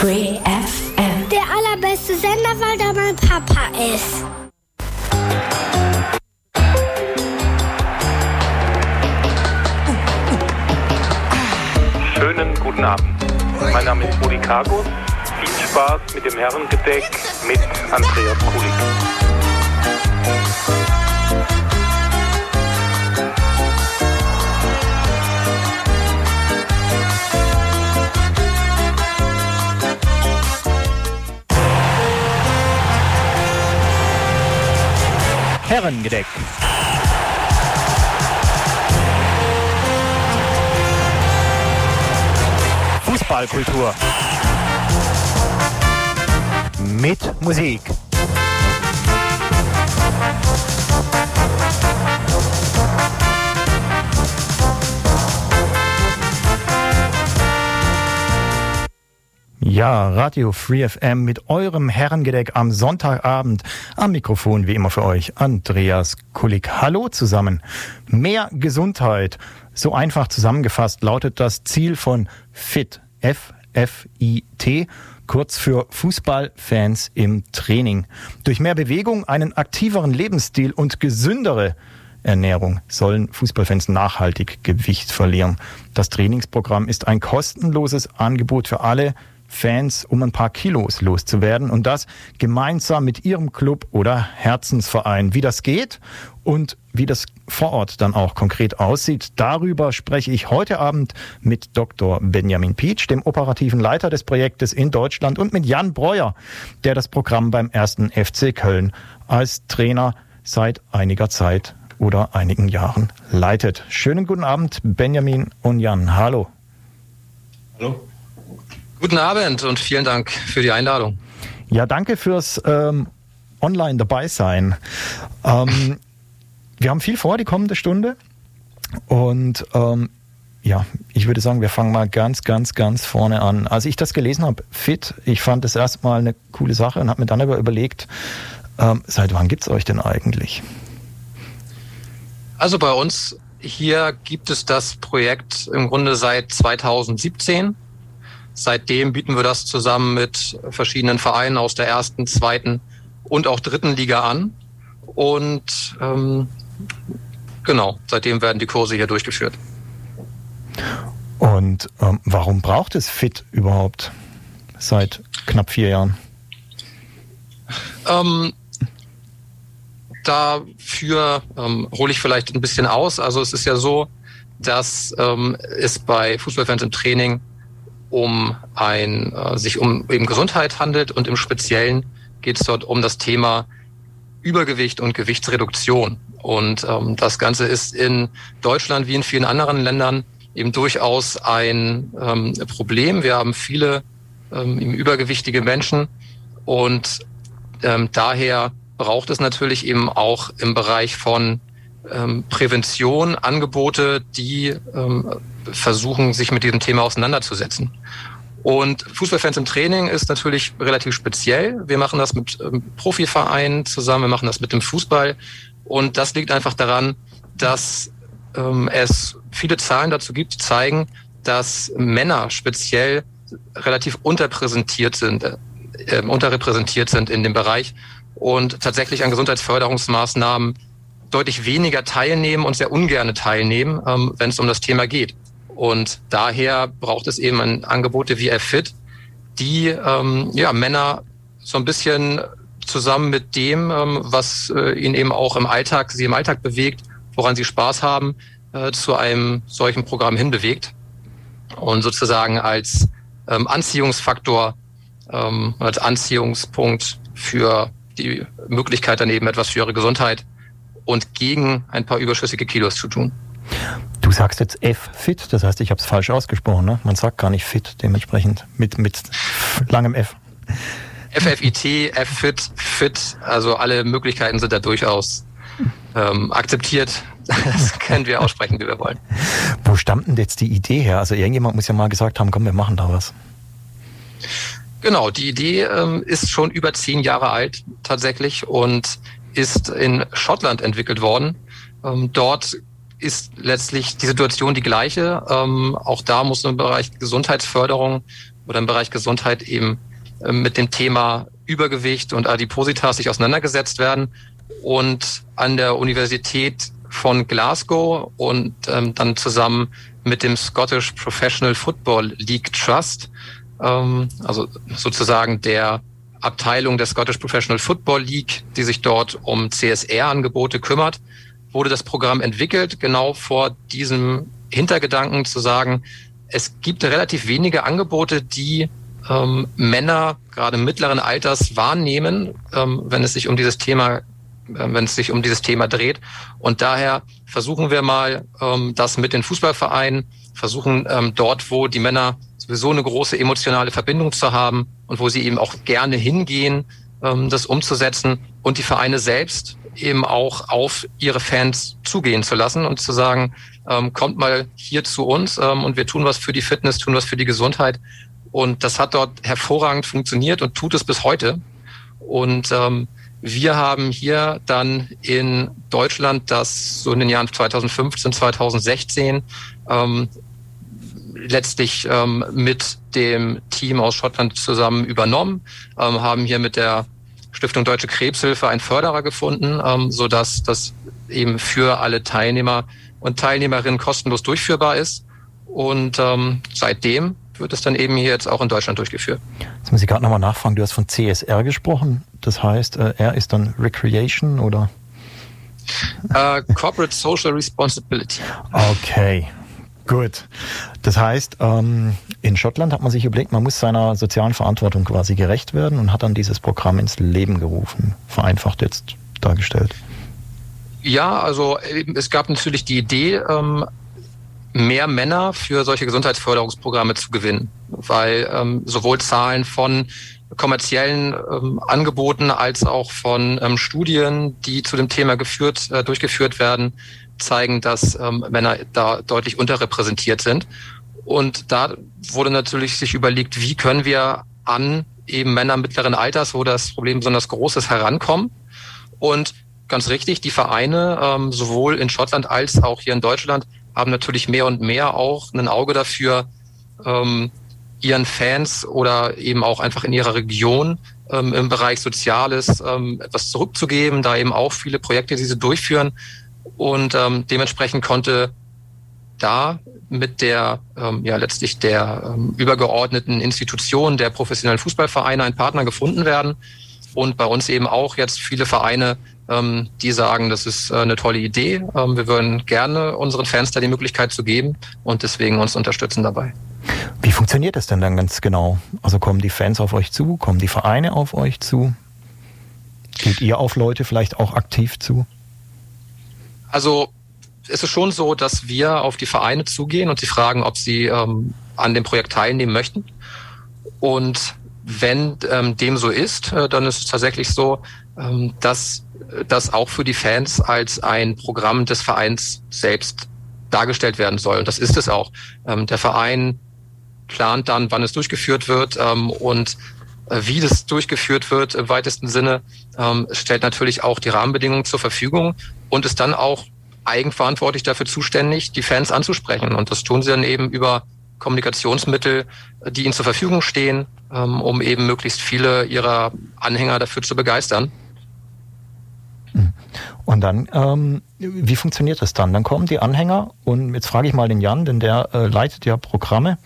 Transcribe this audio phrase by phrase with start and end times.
[0.00, 1.28] Free FM.
[1.30, 4.24] Der allerbeste Sender, weil da mein Papa ist.
[12.14, 13.06] Schönen guten Abend.
[13.74, 14.86] Mein Name ist Rudi Kargus.
[15.38, 17.04] Viel Spaß mit dem Herrengedeck
[17.46, 17.60] mit
[17.92, 18.72] Andreas Kulik.
[35.70, 36.26] Herrengedeck.
[43.04, 43.94] Fußballkultur.
[47.00, 47.82] Mit Musik.
[59.80, 63.62] Ja, Radio Free FM mit eurem Herrengedeck am Sonntagabend.
[63.96, 66.82] Am Mikrofon wie immer für euch Andreas Kulik.
[66.82, 67.62] Hallo zusammen.
[68.06, 69.38] Mehr Gesundheit.
[69.72, 73.00] So einfach zusammengefasst lautet das Ziel von FIT.
[73.22, 74.86] F-F-I-T
[75.26, 78.06] kurz für Fußballfans im Training.
[78.44, 81.74] Durch mehr Bewegung, einen aktiveren Lebensstil und gesündere
[82.22, 85.56] Ernährung sollen Fußballfans nachhaltig Gewicht verlieren.
[85.94, 89.14] Das Trainingsprogramm ist ein kostenloses Angebot für alle
[89.50, 92.06] Fans, um ein paar Kilos loszuwerden und das
[92.38, 95.34] gemeinsam mit ihrem Club oder Herzensverein.
[95.34, 95.98] Wie das geht
[96.44, 101.76] und wie das vor Ort dann auch konkret aussieht, darüber spreche ich heute Abend mit
[101.76, 102.20] Dr.
[102.22, 106.34] Benjamin Pietsch, dem operativen Leiter des Projektes in Deutschland und mit Jan Breuer,
[106.84, 108.92] der das Programm beim ersten FC Köln
[109.26, 110.14] als Trainer
[110.44, 113.84] seit einiger Zeit oder einigen Jahren leitet.
[113.88, 116.16] Schönen guten Abend, Benjamin und Jan.
[116.16, 116.48] Hallo.
[117.78, 118.09] Hallo.
[119.00, 121.18] Guten Abend und vielen Dank für die Einladung.
[121.70, 123.06] Ja, danke fürs ähm,
[123.62, 124.76] Online dabei sein.
[125.42, 125.98] Ähm,
[126.78, 128.16] wir haben viel vor die kommende Stunde
[129.06, 130.10] und ähm,
[130.62, 133.66] ja, ich würde sagen, wir fangen mal ganz, ganz, ganz vorne an.
[133.66, 137.22] Als ich das gelesen habe, fit, ich fand das erstmal eine coole Sache und habe
[137.22, 138.06] mir dann aber überlegt,
[138.78, 140.62] ähm, seit wann gibt es euch denn eigentlich?
[142.58, 147.74] Also bei uns hier gibt es das Projekt im Grunde seit 2017.
[148.54, 152.80] Seitdem bieten wir das zusammen mit verschiedenen Vereinen aus der ersten, zweiten
[153.24, 154.54] und auch dritten Liga an.
[155.06, 156.48] Und ähm,
[157.64, 159.54] genau, seitdem werden die Kurse hier durchgeführt.
[161.38, 164.12] Und ähm, warum braucht es FIT überhaupt
[164.78, 166.16] seit knapp vier Jahren?
[168.08, 168.52] Ähm,
[170.24, 173.18] dafür ähm, hole ich vielleicht ein bisschen aus.
[173.20, 174.08] Also es ist ja so,
[174.58, 177.40] dass ähm, es bei Fußballfans im Training
[178.10, 182.04] um ein, äh, sich um eben Gesundheit handelt und im Speziellen
[182.42, 183.66] geht es dort um das Thema
[184.42, 186.18] Übergewicht und Gewichtsreduktion.
[186.42, 188.28] Und ähm, das Ganze ist in
[188.62, 193.22] Deutschland wie in vielen anderen Ländern eben durchaus ein ähm, Problem.
[193.22, 194.02] Wir haben viele
[194.52, 196.08] ähm, übergewichtige Menschen
[196.64, 197.20] und
[197.82, 201.60] ähm, daher braucht es natürlich eben auch im Bereich von
[202.10, 205.34] ähm, Prävention Angebote, die ähm,
[205.72, 207.90] versuchen, sich mit diesem Thema auseinanderzusetzen.
[208.62, 211.82] Und Fußballfans im Training ist natürlich relativ speziell.
[211.86, 215.36] Wir machen das mit ähm, Profivereinen zusammen, wir machen das mit dem Fußball.
[215.84, 217.16] Und das liegt einfach daran,
[217.56, 218.12] dass
[218.54, 221.06] ähm, es viele Zahlen dazu gibt, die zeigen,
[221.42, 223.24] dass Männer speziell
[223.74, 225.44] relativ unterpräsentiert sind,
[226.06, 227.94] äh, unterrepräsentiert sind in dem Bereich
[228.34, 230.74] und tatsächlich an Gesundheitsförderungsmaßnahmen
[231.30, 235.34] deutlich weniger teilnehmen und sehr ungerne teilnehmen, ähm, wenn es um das Thema geht.
[235.74, 238.94] Und daher braucht es eben ein Angebote wie Fit,
[239.58, 241.22] die ähm, ja, Männer
[241.58, 242.40] so ein bisschen
[242.86, 247.02] zusammen mit dem, ähm, was äh, ihnen eben auch im Alltag, sie im Alltag bewegt,
[247.34, 248.34] woran sie Spaß haben,
[248.72, 250.94] äh, zu einem solchen Programm hinbewegt.
[251.76, 253.08] Und sozusagen als
[253.48, 254.74] ähm, Anziehungsfaktor,
[255.30, 260.44] ähm, als Anziehungspunkt für die Möglichkeit daneben etwas für ihre Gesundheit
[261.04, 263.32] und gegen ein paar überschüssige Kilos zu tun.
[264.20, 266.84] Du sagst jetzt F-Fit, das heißt, ich habe es falsch ausgesprochen.
[266.84, 267.00] Ne?
[267.04, 269.22] Man sagt gar nicht Fit dementsprechend mit, mit
[269.88, 270.36] langem F.
[271.32, 275.44] FFIT, F-Fit, Fit, also alle Möglichkeiten sind da durchaus
[276.14, 277.22] ähm, akzeptiert.
[277.46, 279.18] Das können wir aussprechen, wie wir wollen.
[279.84, 281.18] Wo stammt denn jetzt die Idee her?
[281.18, 283.32] Also irgendjemand muss ja mal gesagt haben, komm, wir machen da was.
[285.00, 289.18] Genau, die Idee ähm, ist schon über zehn Jahre alt tatsächlich und
[289.54, 291.56] ist in Schottland entwickelt worden.
[292.04, 292.76] Ähm, dort
[293.20, 295.44] ist letztlich die Situation die gleiche.
[295.48, 298.24] Ähm, auch da muss im Bereich Gesundheitsförderung
[298.66, 299.98] oder im Bereich Gesundheit eben
[300.42, 304.34] äh, mit dem Thema Übergewicht und Adipositas sich auseinandergesetzt werden.
[304.82, 309.88] Und an der Universität von Glasgow und ähm, dann zusammen
[310.24, 313.30] mit dem Scottish Professional Football League Trust,
[313.82, 316.02] ähm, also sozusagen der
[316.40, 321.20] Abteilung der Scottish Professional Football League, die sich dort um CSR-Angebote kümmert,
[321.72, 326.02] wurde das Programm entwickelt, genau vor diesem Hintergedanken zu sagen,
[326.48, 328.88] es gibt relativ wenige Angebote, die
[329.28, 334.22] ähm, Männer gerade mittleren Alters wahrnehmen, ähm, wenn es sich um dieses Thema, äh,
[334.68, 336.20] wenn es sich um dieses Thema dreht.
[336.58, 342.00] Und daher versuchen wir mal ähm, das mit den Fußballvereinen, versuchen ähm, dort, wo die
[342.00, 346.84] Männer sowieso eine große emotionale Verbindung zu haben und wo sie eben auch gerne hingehen,
[347.22, 352.84] ähm, das umzusetzen und die Vereine selbst eben auch auf ihre Fans zugehen zu lassen
[352.86, 353.54] und zu sagen,
[353.88, 357.14] ähm, kommt mal hier zu uns ähm, und wir tun was für die Fitness, tun
[357.14, 358.00] was für die Gesundheit.
[358.52, 361.60] Und das hat dort hervorragend funktioniert und tut es bis heute.
[362.18, 363.08] Und ähm,
[363.40, 369.42] wir haben hier dann in Deutschland das so in den Jahren 2015, 2016
[369.88, 370.28] ähm,
[371.34, 375.62] letztlich ähm, mit dem Team aus Schottland zusammen übernommen,
[375.98, 377.06] ähm, haben hier mit der
[377.52, 380.94] Stiftung Deutsche Krebshilfe einen Förderer gefunden, ähm, so dass das
[381.28, 382.84] eben für alle Teilnehmer
[383.20, 385.24] und Teilnehmerinnen kostenlos durchführbar ist.
[385.66, 389.40] Und ähm, seitdem wird es dann eben hier jetzt auch in Deutschland durchgeführt.
[389.78, 392.24] Jetzt muss ich gerade nochmal nachfragen, du hast von CSR gesprochen.
[392.40, 394.90] Das heißt, äh, R ist dann Recreation oder?
[396.30, 398.40] Uh, Corporate Social Responsibility.
[398.72, 399.48] Okay,
[400.10, 400.44] gut.
[401.02, 405.36] Das heißt, ähm, in Schottland hat man sich überlegt, man muss seiner sozialen Verantwortung quasi
[405.36, 409.94] gerecht werden und hat dann dieses Programm ins Leben gerufen, vereinfacht jetzt dargestellt.
[411.02, 411.78] Ja, also
[412.14, 413.86] es gab natürlich die Idee, ähm,
[414.72, 420.08] mehr Männer für solche Gesundheitsförderungsprogramme zu gewinnen, weil ähm, sowohl Zahlen von
[420.56, 426.58] kommerziellen ähm, Angeboten als auch von ähm, Studien, die zu dem Thema geführt, äh, durchgeführt
[426.58, 426.94] werden,
[427.42, 430.66] zeigen, dass ähm, Männer da deutlich unterrepräsentiert sind.
[431.24, 431.94] Und da
[432.32, 437.20] wurde natürlich sich überlegt, wie können wir an eben Männer mittleren Alters, wo das Problem
[437.20, 438.50] besonders groß ist, herankommen.
[439.18, 439.54] Und
[439.88, 444.48] ganz richtig, die Vereine, ähm, sowohl in Schottland als auch hier in Deutschland, haben natürlich
[444.48, 446.48] mehr und mehr auch ein Auge dafür,
[447.04, 447.50] ähm,
[448.00, 450.98] ihren Fans oder eben auch einfach in ihrer Region
[451.30, 456.12] ähm, im Bereich Soziales ähm, etwas zurückzugeben, da eben auch viele Projekte, die sie durchführen.
[456.76, 458.52] Und ähm, dementsprechend konnte
[459.38, 459.78] da
[460.08, 466.24] mit der ähm, ja letztlich der ähm, übergeordneten Institution der professionellen Fußballvereine ein Partner gefunden
[466.24, 466.56] werden.
[467.14, 469.16] Und bei uns eben auch jetzt viele Vereine
[469.50, 471.82] ähm, die sagen, das ist äh, eine tolle Idee.
[471.94, 476.22] Ähm, wir würden gerne unseren Fans da die Möglichkeit zu geben und deswegen uns unterstützen
[476.22, 476.54] dabei.
[477.20, 478.78] Wie funktioniert das denn dann ganz genau?
[479.02, 480.36] Also kommen die Fans auf euch zu?
[480.36, 481.92] Kommen die Vereine auf euch zu?
[483.18, 485.26] Geht ihr auf Leute vielleicht auch aktiv zu?
[486.70, 487.12] Also
[487.68, 491.06] es ist schon so, dass wir auf die Vereine zugehen und sie fragen, ob sie
[491.06, 493.04] ähm, an dem Projekt teilnehmen möchten.
[494.00, 497.82] Und wenn ähm, dem so ist, äh, dann ist es tatsächlich so,
[498.18, 499.04] ähm, dass
[499.46, 503.28] das auch für die Fans als ein Programm des Vereins selbst
[503.70, 504.58] dargestellt werden soll.
[504.58, 505.30] Und das ist es auch.
[505.66, 506.58] Ähm, der Verein
[507.28, 509.76] plant dann, wann es durchgeführt wird ähm, und äh,
[510.30, 512.62] wie das durchgeführt wird im weitesten Sinne,
[512.96, 515.54] ähm, stellt natürlich auch die Rahmenbedingungen zur Verfügung
[515.88, 516.64] und ist dann auch
[517.04, 519.74] eigenverantwortlich dafür zuständig, die Fans anzusprechen.
[519.74, 521.02] Und das tun sie dann eben über
[521.38, 522.44] Kommunikationsmittel,
[522.90, 527.90] die ihnen zur Verfügung stehen, ähm, um eben möglichst viele ihrer Anhänger dafür zu begeistern.
[530.24, 532.52] Und dann, ähm, wie funktioniert das dann?
[532.52, 535.86] Dann kommen die Anhänger und jetzt frage ich mal den Jan, denn der äh, leitet
[535.86, 536.58] ja Programme.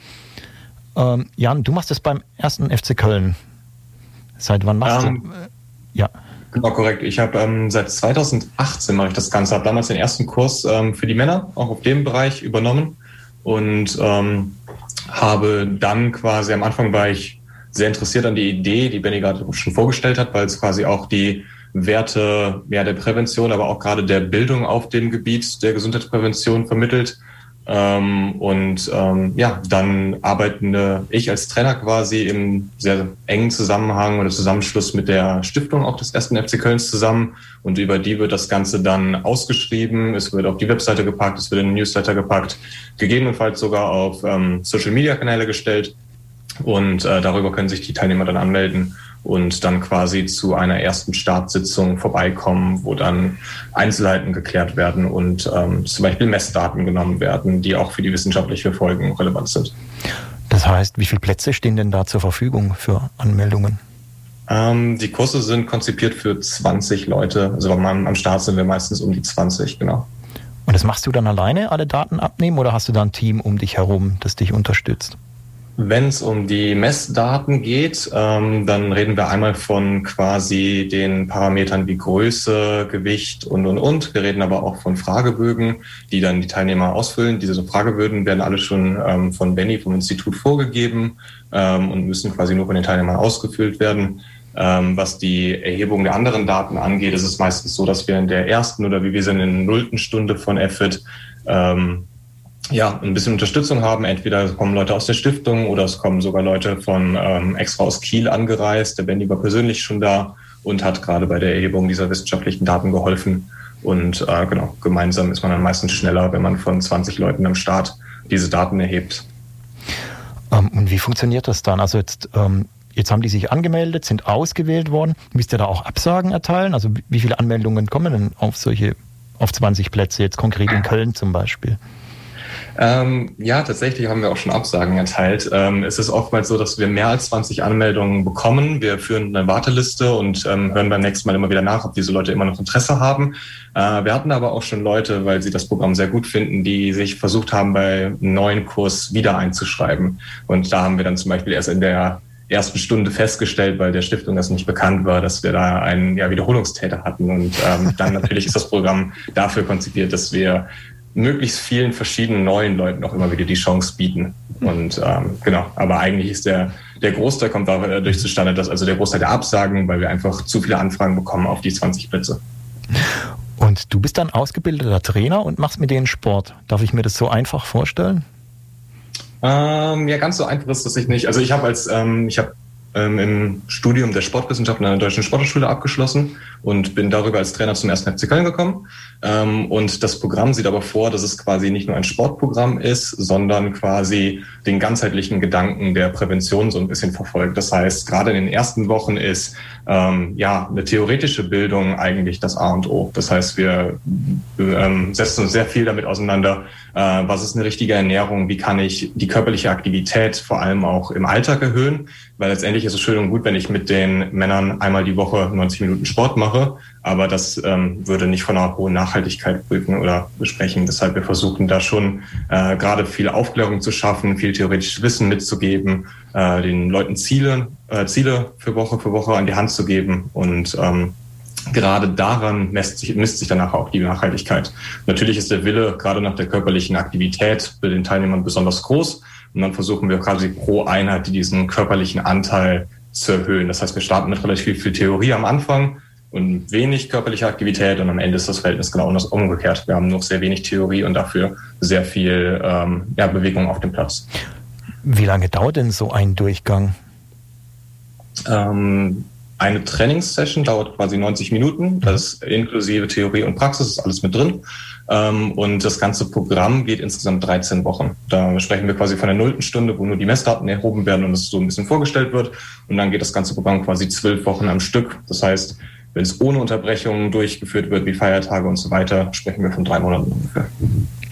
[0.96, 3.36] Ähm, Jan, du machst das beim ersten FC Köln.
[4.38, 5.30] Seit wann machst ähm, du?
[5.92, 6.10] Ja.
[6.52, 7.02] Genau, korrekt.
[7.02, 9.54] Ich habe ähm, seit 2018 mache ich das Ganze.
[9.54, 12.96] Habe damals den ersten Kurs ähm, für die Männer auch auf dem Bereich übernommen
[13.42, 14.56] und ähm,
[15.08, 19.44] habe dann quasi am Anfang war ich sehr interessiert an die Idee, die Benny gerade
[19.52, 24.04] schon vorgestellt hat, weil es quasi auch die Werte ja, der Prävention, aber auch gerade
[24.04, 27.18] der Bildung auf dem Gebiet der Gesundheitsprävention vermittelt.
[27.66, 34.28] Ähm, und ähm, ja, dann arbeitende ich als Trainer quasi im sehr engen Zusammenhang oder
[34.28, 37.36] Zusammenschluss mit der Stiftung auch des ersten FC Kölns zusammen.
[37.62, 40.14] Und über die wird das Ganze dann ausgeschrieben.
[40.14, 42.58] Es wird auf die Webseite gepackt, es wird in den Newsletter gepackt,
[42.98, 45.94] gegebenenfalls sogar auf ähm, Social Media Kanäle gestellt.
[46.62, 48.94] Und äh, darüber können sich die Teilnehmer dann anmelden
[49.24, 53.38] und dann quasi zu einer ersten Startsitzung vorbeikommen, wo dann
[53.72, 58.72] Einzelheiten geklärt werden und ähm, zum Beispiel Messdaten genommen werden, die auch für die wissenschaftliche
[58.72, 59.74] Folgen relevant sind.
[60.50, 63.78] Das heißt, wie viele Plätze stehen denn da zur Verfügung für Anmeldungen?
[64.48, 67.50] Ähm, die Kurse sind konzipiert für 20 Leute.
[67.54, 70.06] Also am, am Start sind wir meistens um die 20, genau.
[70.66, 73.40] Und das machst du dann alleine, alle Daten abnehmen, oder hast du da ein Team
[73.40, 75.16] um dich herum, das dich unterstützt?
[75.76, 81.88] Wenn es um die Messdaten geht, ähm, dann reden wir einmal von quasi den Parametern
[81.88, 84.14] wie Größe, Gewicht und, und, und.
[84.14, 85.76] Wir reden aber auch von Fragebögen,
[86.12, 87.40] die dann die Teilnehmer ausfüllen.
[87.40, 91.16] Diese Fragebögen werden alle schon ähm, von Benny vom Institut vorgegeben
[91.50, 94.20] ähm, und müssen quasi nur von den Teilnehmern ausgefüllt werden.
[94.56, 98.28] Ähm, was die Erhebung der anderen Daten angeht, ist es meistens so, dass wir in
[98.28, 101.02] der ersten oder wie wir sind in der nullten Stunde von EFIT
[101.46, 102.04] ähm,
[102.70, 104.04] ja, ein bisschen Unterstützung haben.
[104.04, 108.00] Entweder kommen Leute aus der Stiftung oder es kommen sogar Leute von ähm, extra aus
[108.00, 108.98] Kiel angereist.
[108.98, 112.90] Der Benny war persönlich schon da und hat gerade bei der Erhebung dieser wissenschaftlichen Daten
[112.90, 113.50] geholfen.
[113.82, 117.54] Und äh, genau, gemeinsam ist man dann meistens schneller, wenn man von 20 Leuten am
[117.54, 117.96] Start
[118.30, 119.24] diese Daten erhebt.
[120.50, 121.80] Ähm, und wie funktioniert das dann?
[121.80, 125.14] Also jetzt, ähm, jetzt haben die sich angemeldet, sind ausgewählt worden.
[125.34, 126.72] Müsst ihr da auch Absagen erteilen?
[126.72, 128.96] Also wie viele Anmeldungen kommen denn auf solche,
[129.38, 131.78] auf 20 Plätze, jetzt konkret in Köln zum Beispiel?
[132.78, 135.48] Ähm, ja, tatsächlich haben wir auch schon Absagen erteilt.
[135.52, 138.80] Ähm, es ist oftmals so, dass wir mehr als 20 Anmeldungen bekommen.
[138.80, 142.12] Wir führen eine Warteliste und ähm, hören beim nächsten Mal immer wieder nach, ob diese
[142.12, 143.34] Leute immer noch Interesse haben.
[143.74, 146.92] Äh, wir hatten aber auch schon Leute, weil sie das Programm sehr gut finden, die
[146.92, 150.20] sich versucht haben, bei einem neuen Kurs wieder einzuschreiben.
[150.46, 154.02] Und da haben wir dann zum Beispiel erst in der ersten Stunde festgestellt, weil der
[154.02, 157.30] Stiftung das nicht bekannt war, dass wir da einen ja, Wiederholungstäter hatten.
[157.30, 160.68] Und ähm, dann natürlich ist das Programm dafür konzipiert, dass wir
[161.14, 164.34] möglichst vielen verschiedenen neuen Leuten auch immer wieder die Chance bieten.
[164.60, 168.96] Und ähm, genau, aber eigentlich ist der, der Großteil kommt dadurch zustande, dass also der
[168.96, 172.40] Großteil der Absagen, weil wir einfach zu viele Anfragen bekommen auf die 20 Plätze.
[173.56, 176.54] Und du bist dann ausgebildeter Trainer und machst mit denen Sport.
[176.66, 178.24] Darf ich mir das so einfach vorstellen?
[179.42, 181.26] Ähm, ja, ganz so einfach ist das nicht.
[181.26, 182.54] Also ich habe als ähm, ich habe
[182.94, 187.74] ähm, im Studium der Sportwissenschaften an der Deutschen Sportschule abgeschlossen und bin darüber als Trainer
[187.74, 188.86] zum ersten FC Köln gekommen.
[189.22, 193.10] Ähm, und das Programm sieht aber vor, dass es quasi nicht nur ein Sportprogramm ist,
[193.10, 197.56] sondern quasi den ganzheitlichen Gedanken der Prävention so ein bisschen verfolgt.
[197.56, 202.56] Das heißt, gerade in den ersten Wochen ist ähm, ja eine theoretische Bildung eigentlich das
[202.56, 203.10] A und O.
[203.14, 203.98] Das heißt, wir
[204.58, 209.10] ähm, setzen uns sehr viel damit auseinander, was ist eine richtige Ernährung, wie kann ich
[209.14, 212.08] die körperliche Aktivität vor allem auch im Alltag erhöhen,
[212.38, 215.50] weil letztendlich ist es schön und gut, wenn ich mit den Männern einmal die Woche
[215.52, 220.30] 90 Minuten Sport mache, aber das ähm, würde nicht von einer hohen Nachhaltigkeit prüfen oder
[220.38, 220.86] besprechen.
[220.86, 226.06] Deshalb wir versuchen da schon äh, gerade viel Aufklärung zu schaffen, viel theoretisches Wissen mitzugeben,
[226.32, 230.30] äh, den Leuten Ziele, äh, Ziele für Woche für Woche an die Hand zu geben.
[230.32, 231.14] Und ähm,
[231.72, 234.72] gerade daran misst sich, misst sich danach auch die Nachhaltigkeit.
[235.06, 239.22] Natürlich ist der Wille gerade nach der körperlichen Aktivität bei den Teilnehmern besonders groß.
[239.54, 243.68] Und dann versuchen wir quasi pro Einheit diesen körperlichen Anteil zu erhöhen.
[243.68, 245.98] Das heißt, wir starten mit relativ viel Theorie am Anfang
[246.34, 249.86] und wenig körperliche Aktivität und am Ende ist das Verhältnis genau umgekehrt.
[249.86, 253.92] Wir haben noch sehr wenig Theorie und dafür sehr viel ähm, ja, Bewegung auf dem
[253.92, 254.26] Platz.
[255.04, 256.96] Wie lange dauert denn so ein Durchgang?
[258.48, 259.26] Ähm,
[259.64, 262.00] eine Trainingssession dauert quasi 90 Minuten.
[262.00, 264.60] Das ist inklusive Theorie und Praxis, ist alles mit drin.
[265.08, 268.14] Ähm, und das ganze Programm geht insgesamt 13 Wochen.
[268.28, 271.32] Da sprechen wir quasi von der nullten Stunde, wo nur die Messdaten erhoben werden und
[271.32, 272.52] es so ein bisschen vorgestellt wird.
[272.88, 275.18] Und dann geht das ganze Programm quasi zwölf Wochen am Stück.
[275.28, 275.78] Das heißt,
[276.12, 279.98] wenn es ohne Unterbrechungen durchgeführt wird, wie Feiertage und so weiter, sprechen wir von drei
[279.98, 280.66] Monaten ungefähr.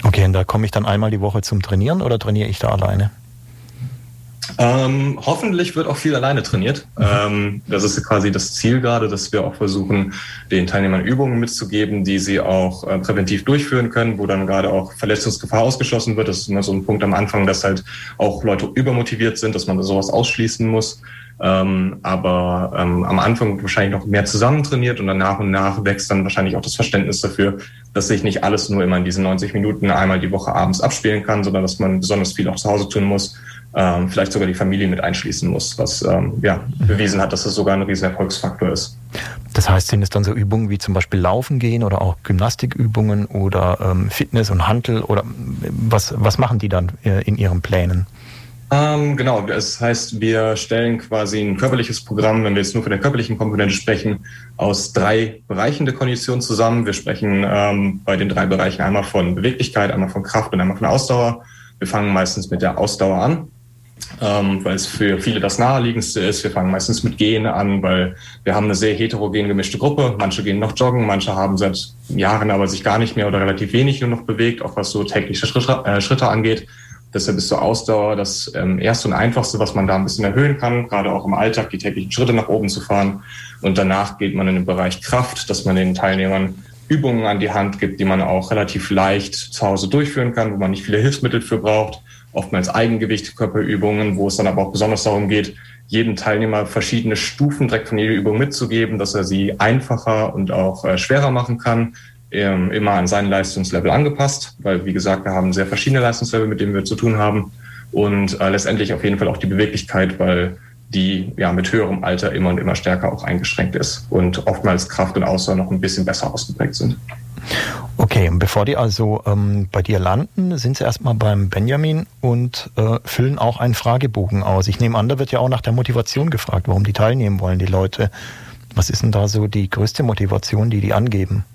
[0.03, 2.69] Okay, und da komme ich dann einmal die Woche zum Trainieren oder trainiere ich da
[2.69, 3.11] alleine?
[4.57, 6.85] Ähm, hoffentlich wird auch viel alleine trainiert.
[6.97, 7.05] Mhm.
[7.05, 10.13] Ähm, das ist quasi das Ziel gerade, dass wir auch versuchen,
[10.51, 14.93] den Teilnehmern Übungen mitzugeben, die sie auch äh, präventiv durchführen können, wo dann gerade auch
[14.93, 16.27] Verletzungsgefahr ausgeschlossen wird.
[16.27, 17.83] Das ist immer so ein Punkt am Anfang, dass halt
[18.17, 21.01] auch Leute übermotiviert sind, dass man sowas ausschließen muss.
[21.41, 25.51] Ähm, aber ähm, am Anfang wird wahrscheinlich noch mehr zusammen trainiert und dann nach und
[25.51, 27.57] nach wächst dann wahrscheinlich auch das Verständnis dafür,
[27.93, 31.23] dass sich nicht alles nur immer in diesen 90 Minuten einmal die Woche abends abspielen
[31.23, 33.35] kann, sondern dass man besonders viel auch zu Hause tun muss
[33.75, 37.55] ähm, vielleicht sogar die Familie mit einschließen muss, was ähm, ja, bewiesen hat, dass das
[37.55, 38.97] sogar ein riesen Erfolgsfaktor ist.
[39.53, 43.25] Das heißt, sind es dann so Übungen wie zum Beispiel Laufen gehen oder auch Gymnastikübungen
[43.25, 48.05] oder ähm, Fitness und Hantel oder was, was machen die dann äh, in ihren Plänen?
[48.71, 52.89] Ähm, genau, das heißt, wir stellen quasi ein körperliches Programm, wenn wir jetzt nur von
[52.89, 54.25] der körperlichen Komponente sprechen,
[54.57, 56.85] aus drei Bereichen der Kondition zusammen.
[56.85, 60.77] Wir sprechen ähm, bei den drei Bereichen einmal von Beweglichkeit, einmal von Kraft und einmal
[60.77, 61.43] von Ausdauer.
[61.77, 63.47] Wir fangen meistens mit der Ausdauer an
[64.21, 66.43] ähm, weil es für viele das naheliegendste ist.
[66.43, 70.15] Wir fangen meistens mit Gehen an, weil wir haben eine sehr heterogen gemischte Gruppe.
[70.17, 73.73] Manche gehen noch joggen, manche haben seit Jahren aber sich gar nicht mehr oder relativ
[73.73, 76.67] wenig nur noch bewegt, auch was so tägliche Schritte, äh, Schritte angeht.
[77.13, 80.57] Deshalb ist so Ausdauer das ähm, erste und einfachste, was man da ein bisschen erhöhen
[80.57, 83.23] kann, gerade auch im Alltag die täglichen Schritte nach oben zu fahren.
[83.61, 86.55] Und danach geht man in den Bereich Kraft, dass man den Teilnehmern
[86.87, 90.57] Übungen an die Hand gibt, die man auch relativ leicht zu Hause durchführen kann, wo
[90.57, 92.01] man nicht viele Hilfsmittel für braucht.
[92.33, 95.55] Oftmals Eigengewicht, Körperübungen, wo es dann aber auch besonders darum geht,
[95.87, 100.85] jedem Teilnehmer verschiedene Stufen direkt von jeder Übung mitzugeben, dass er sie einfacher und auch
[100.85, 101.95] äh, schwerer machen kann,
[102.31, 106.59] ähm, immer an sein Leistungslevel angepasst, weil wie gesagt, wir haben sehr verschiedene Leistungslevel, mit
[106.59, 107.51] denen wir zu tun haben
[107.91, 110.57] und äh, letztendlich auf jeden Fall auch die Beweglichkeit, weil
[110.89, 115.15] die ja mit höherem Alter immer und immer stärker auch eingeschränkt ist und oftmals Kraft
[115.17, 116.97] und Ausdauer noch ein bisschen besser ausgeprägt sind.
[117.97, 122.99] Okay, bevor die also ähm, bei dir landen, sind sie erstmal beim Benjamin und äh,
[123.05, 124.67] füllen auch einen Fragebogen aus.
[124.67, 127.59] Ich nehme an, da wird ja auch nach der Motivation gefragt, warum die teilnehmen wollen,
[127.59, 128.11] die Leute.
[128.75, 131.45] Was ist denn da so die größte Motivation, die die angeben?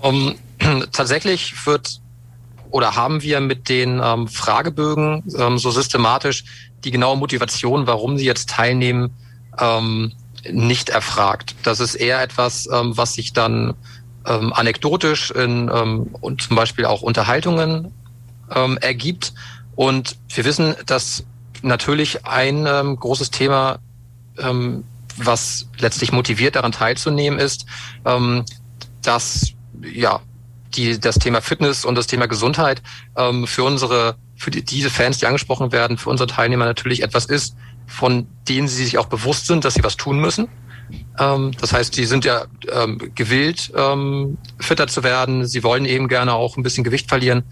[0.00, 0.34] Um,
[0.92, 2.00] tatsächlich wird
[2.70, 6.44] oder haben wir mit den ähm, Fragebögen ähm, so systematisch
[6.84, 9.10] die genaue Motivation, warum sie jetzt teilnehmen,
[9.60, 10.12] ähm,
[10.50, 11.54] nicht erfragt.
[11.62, 13.74] Das ist eher etwas, ähm, was sich dann
[14.26, 17.92] ähm, anekdotisch in ähm, und zum Beispiel auch Unterhaltungen
[18.54, 19.34] ähm, ergibt.
[19.76, 21.24] Und wir wissen, dass
[21.62, 23.78] natürlich ein ähm, großes Thema,
[24.38, 24.84] ähm,
[25.16, 27.66] was letztlich motiviert, daran teilzunehmen, ist,
[28.04, 28.44] ähm,
[29.02, 29.52] dass
[29.82, 30.20] ja,
[30.74, 32.82] die, das Thema Fitness und das Thema Gesundheit
[33.16, 37.26] ähm, für unsere, für die, diese Fans, die angesprochen werden, für unsere Teilnehmer natürlich etwas
[37.26, 40.48] ist, von denen sie sich auch bewusst sind, dass sie was tun müssen.
[41.18, 45.46] Ähm, das heißt, die sind ja ähm, gewillt, ähm, fitter zu werden.
[45.46, 47.44] Sie wollen eben gerne auch ein bisschen Gewicht verlieren.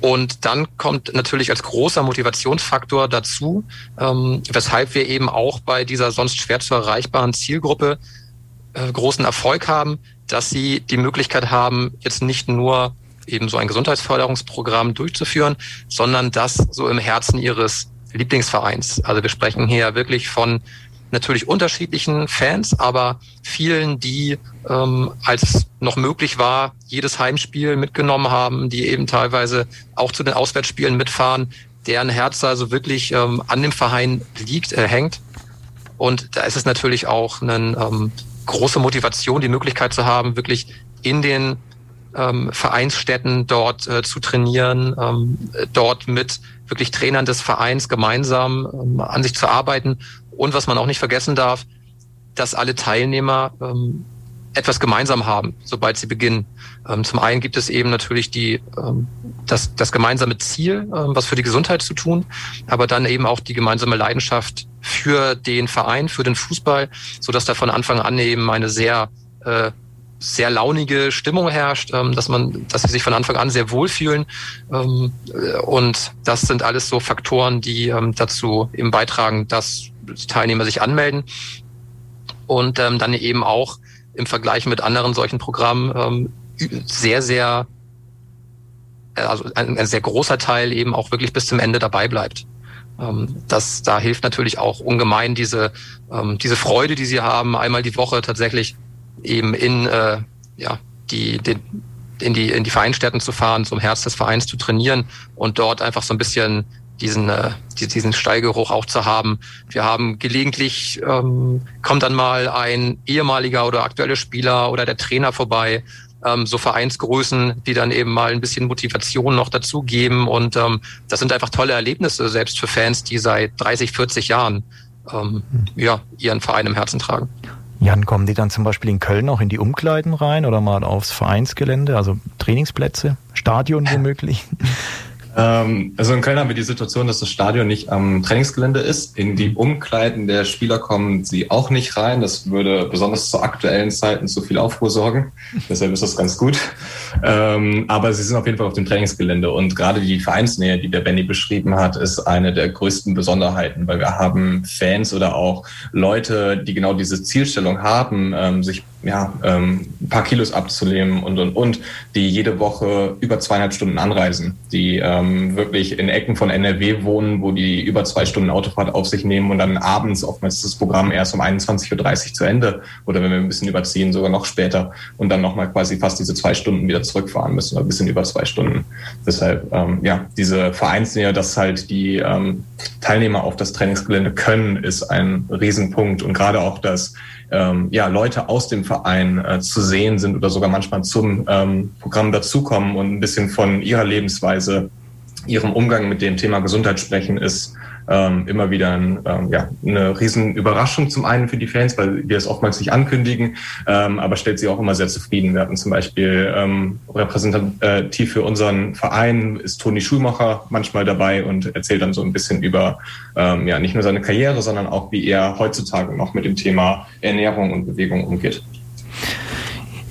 [0.00, 3.64] Und dann kommt natürlich als großer Motivationsfaktor dazu,
[3.96, 7.98] weshalb wir eben auch bei dieser sonst schwer zu erreichbaren Zielgruppe
[8.72, 9.98] äh, großen Erfolg haben,
[10.28, 12.94] dass sie die Möglichkeit haben, jetzt nicht nur
[13.26, 15.56] eben so ein Gesundheitsförderungsprogramm durchzuführen,
[15.88, 19.02] sondern das so im Herzen ihres Lieblingsvereins.
[19.04, 20.60] Also wir sprechen hier wirklich von
[21.12, 28.70] natürlich unterschiedlichen Fans, aber vielen, die ähm, als noch möglich war, jedes Heimspiel mitgenommen haben,
[28.70, 31.52] die eben teilweise auch zu den Auswärtsspielen mitfahren,
[31.86, 35.20] deren Herz also wirklich ähm, an dem Verein liegt, äh, hängt.
[35.96, 38.12] Und da ist es natürlich auch ein ähm,
[38.46, 41.56] große Motivation, die Möglichkeit zu haben, wirklich in den
[42.14, 45.38] ähm, Vereinsstätten dort äh, zu trainieren, ähm,
[45.72, 49.98] dort mit wirklich Trainern des Vereins gemeinsam ähm, an sich zu arbeiten.
[50.40, 51.66] Und was man auch nicht vergessen darf,
[52.34, 54.06] dass alle Teilnehmer ähm,
[54.54, 56.46] etwas gemeinsam haben, sobald sie beginnen.
[56.88, 59.06] Ähm, zum einen gibt es eben natürlich die, ähm,
[59.44, 62.24] das, das gemeinsame Ziel, ähm, was für die Gesundheit zu tun,
[62.66, 66.88] aber dann eben auch die gemeinsame Leidenschaft für den Verein, für den Fußball,
[67.20, 69.10] so dass da von Anfang an eben eine sehr
[69.44, 69.72] äh,
[70.20, 74.26] sehr launige Stimmung herrscht, ähm, dass man, dass sie sich von Anfang an sehr wohlfühlen.
[74.72, 75.12] Ähm,
[75.64, 81.24] und das sind alles so Faktoren, die ähm, dazu eben beitragen, dass Teilnehmer sich anmelden
[82.46, 83.78] und ähm, dann eben auch
[84.14, 86.32] im Vergleich mit anderen solchen Programmen ähm,
[86.86, 87.66] sehr, sehr,
[89.14, 92.46] äh, also ein, ein sehr großer Teil eben auch wirklich bis zum Ende dabei bleibt.
[92.98, 95.72] Ähm, das, da hilft natürlich auch ungemein diese,
[96.10, 98.76] ähm, diese Freude, die sie haben, einmal die Woche tatsächlich
[99.22, 100.18] eben in, äh,
[100.56, 100.78] ja,
[101.10, 101.60] die, den,
[102.20, 105.80] in die, in die Vereinsstätten zu fahren, zum Herz des Vereins zu trainieren und dort
[105.82, 106.64] einfach so ein bisschen
[107.00, 109.38] diesen, äh, diesen Steigeruch auch zu haben.
[109.68, 115.32] Wir haben gelegentlich, ähm, kommt dann mal ein ehemaliger oder aktueller Spieler oder der Trainer
[115.32, 115.82] vorbei,
[116.24, 120.28] ähm, so Vereinsgrößen, die dann eben mal ein bisschen Motivation noch dazugeben.
[120.28, 124.64] Und ähm, das sind einfach tolle Erlebnisse, selbst für Fans, die seit 30, 40 Jahren
[125.12, 125.42] ähm,
[125.76, 127.28] ja, ihren Verein im Herzen tragen.
[127.80, 130.84] Jan, kommen die dann zum Beispiel in Köln auch in die Umkleiden rein oder mal
[130.84, 134.44] aufs Vereinsgelände, also Trainingsplätze, Stadion womöglich?
[135.36, 139.16] Ähm, also in Köln haben wir die Situation, dass das Stadion nicht am Trainingsgelände ist.
[139.16, 142.20] In die Umkleiden der Spieler kommen sie auch nicht rein.
[142.20, 145.32] Das würde besonders zu aktuellen Zeiten zu viel Aufruhr sorgen.
[145.68, 146.58] Deshalb ist das ganz gut.
[147.22, 149.50] Ähm, aber sie sind auf jeden Fall auf dem Trainingsgelände.
[149.50, 153.98] Und gerade die Vereinsnähe, die der Benny beschrieben hat, ist eine der größten Besonderheiten, weil
[153.98, 159.86] wir haben Fans oder auch Leute, die genau diese Zielstellung haben, ähm, sich ja, ähm,
[160.00, 161.80] ein paar Kilos abzunehmen und und und,
[162.14, 167.02] die jede Woche über zweieinhalb Stunden anreisen, die äh, ähm, wirklich in Ecken von NRW
[167.02, 170.74] wohnen, wo die über zwei Stunden Autofahrt auf sich nehmen und dann abends oftmals das
[170.74, 171.92] Programm erst um 21.30
[172.28, 175.70] Uhr zu Ende oder wenn wir ein bisschen überziehen, sogar noch später und dann nochmal
[175.70, 178.84] quasi fast diese zwei Stunden wieder zurückfahren müssen oder ein bisschen über zwei Stunden.
[179.26, 182.64] Deshalb, ähm, ja, diese Vereinsnähe, dass halt die ähm,
[183.00, 187.14] Teilnehmer auf das Trainingsgelände können, ist ein Riesenpunkt und gerade auch, dass
[187.50, 191.92] ähm, ja, Leute aus dem Verein äh, zu sehen sind oder sogar manchmal zum ähm,
[192.00, 194.90] Programm dazukommen und ein bisschen von ihrer Lebensweise,
[195.46, 197.74] ihrem Umgang mit dem Thema Gesundheit sprechen, ist
[198.08, 202.28] ähm, immer wieder ein, ähm, ja, eine riesen Überraschung zum einen für die Fans, weil
[202.28, 205.54] wir es oftmals nicht ankündigen, ähm, aber stellt sie auch immer sehr zufrieden.
[205.54, 211.74] Wir hatten zum Beispiel ähm, repräsentativ für unseren Verein ist Toni Schulmacher manchmal dabei und
[211.74, 212.98] erzählt dann so ein bisschen über
[213.36, 217.06] ähm, ja nicht nur seine Karriere, sondern auch wie er heutzutage noch mit dem Thema
[217.20, 218.62] Ernährung und Bewegung umgeht.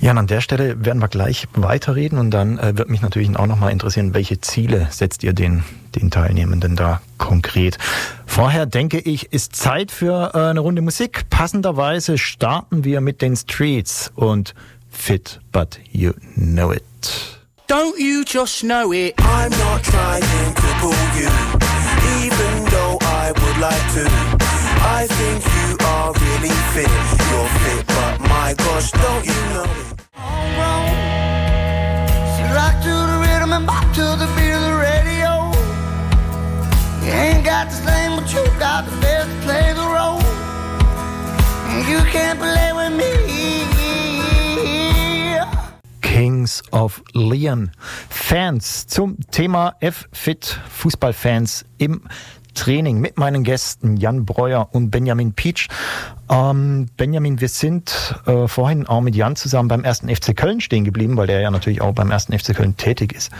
[0.00, 3.36] Ja, und an der Stelle werden wir gleich weiterreden und dann äh, wird mich natürlich
[3.36, 5.62] auch nochmal interessieren, welche Ziele setzt ihr den,
[5.94, 7.76] den Teilnehmenden da konkret?
[8.24, 11.28] Vorher denke ich, ist Zeit für äh, eine Runde Musik.
[11.28, 14.54] Passenderweise starten wir mit den Streets und
[14.90, 16.82] Fit, but you know it.
[17.68, 19.14] Don't you just know it?
[19.18, 21.28] I'm not trying to pull you,
[22.24, 24.40] even though I would like to.
[24.82, 26.88] I think you are really fit.
[27.30, 29.89] You're fit, but my gosh, don't you know it?
[39.50, 40.20] Play the role.
[41.90, 43.10] You can't play with me.
[46.00, 47.70] Kings of Leon.
[48.08, 52.02] Fans zum Thema F-Fit Fußballfans im
[52.54, 55.68] Training mit meinen Gästen Jan Breuer und Benjamin Pietsch.
[56.28, 60.84] Ähm, Benjamin, wir sind äh, vorhin auch mit Jan zusammen beim ersten FC Köln stehen
[60.84, 63.30] geblieben, weil der ja natürlich auch beim ersten FC Köln tätig ist.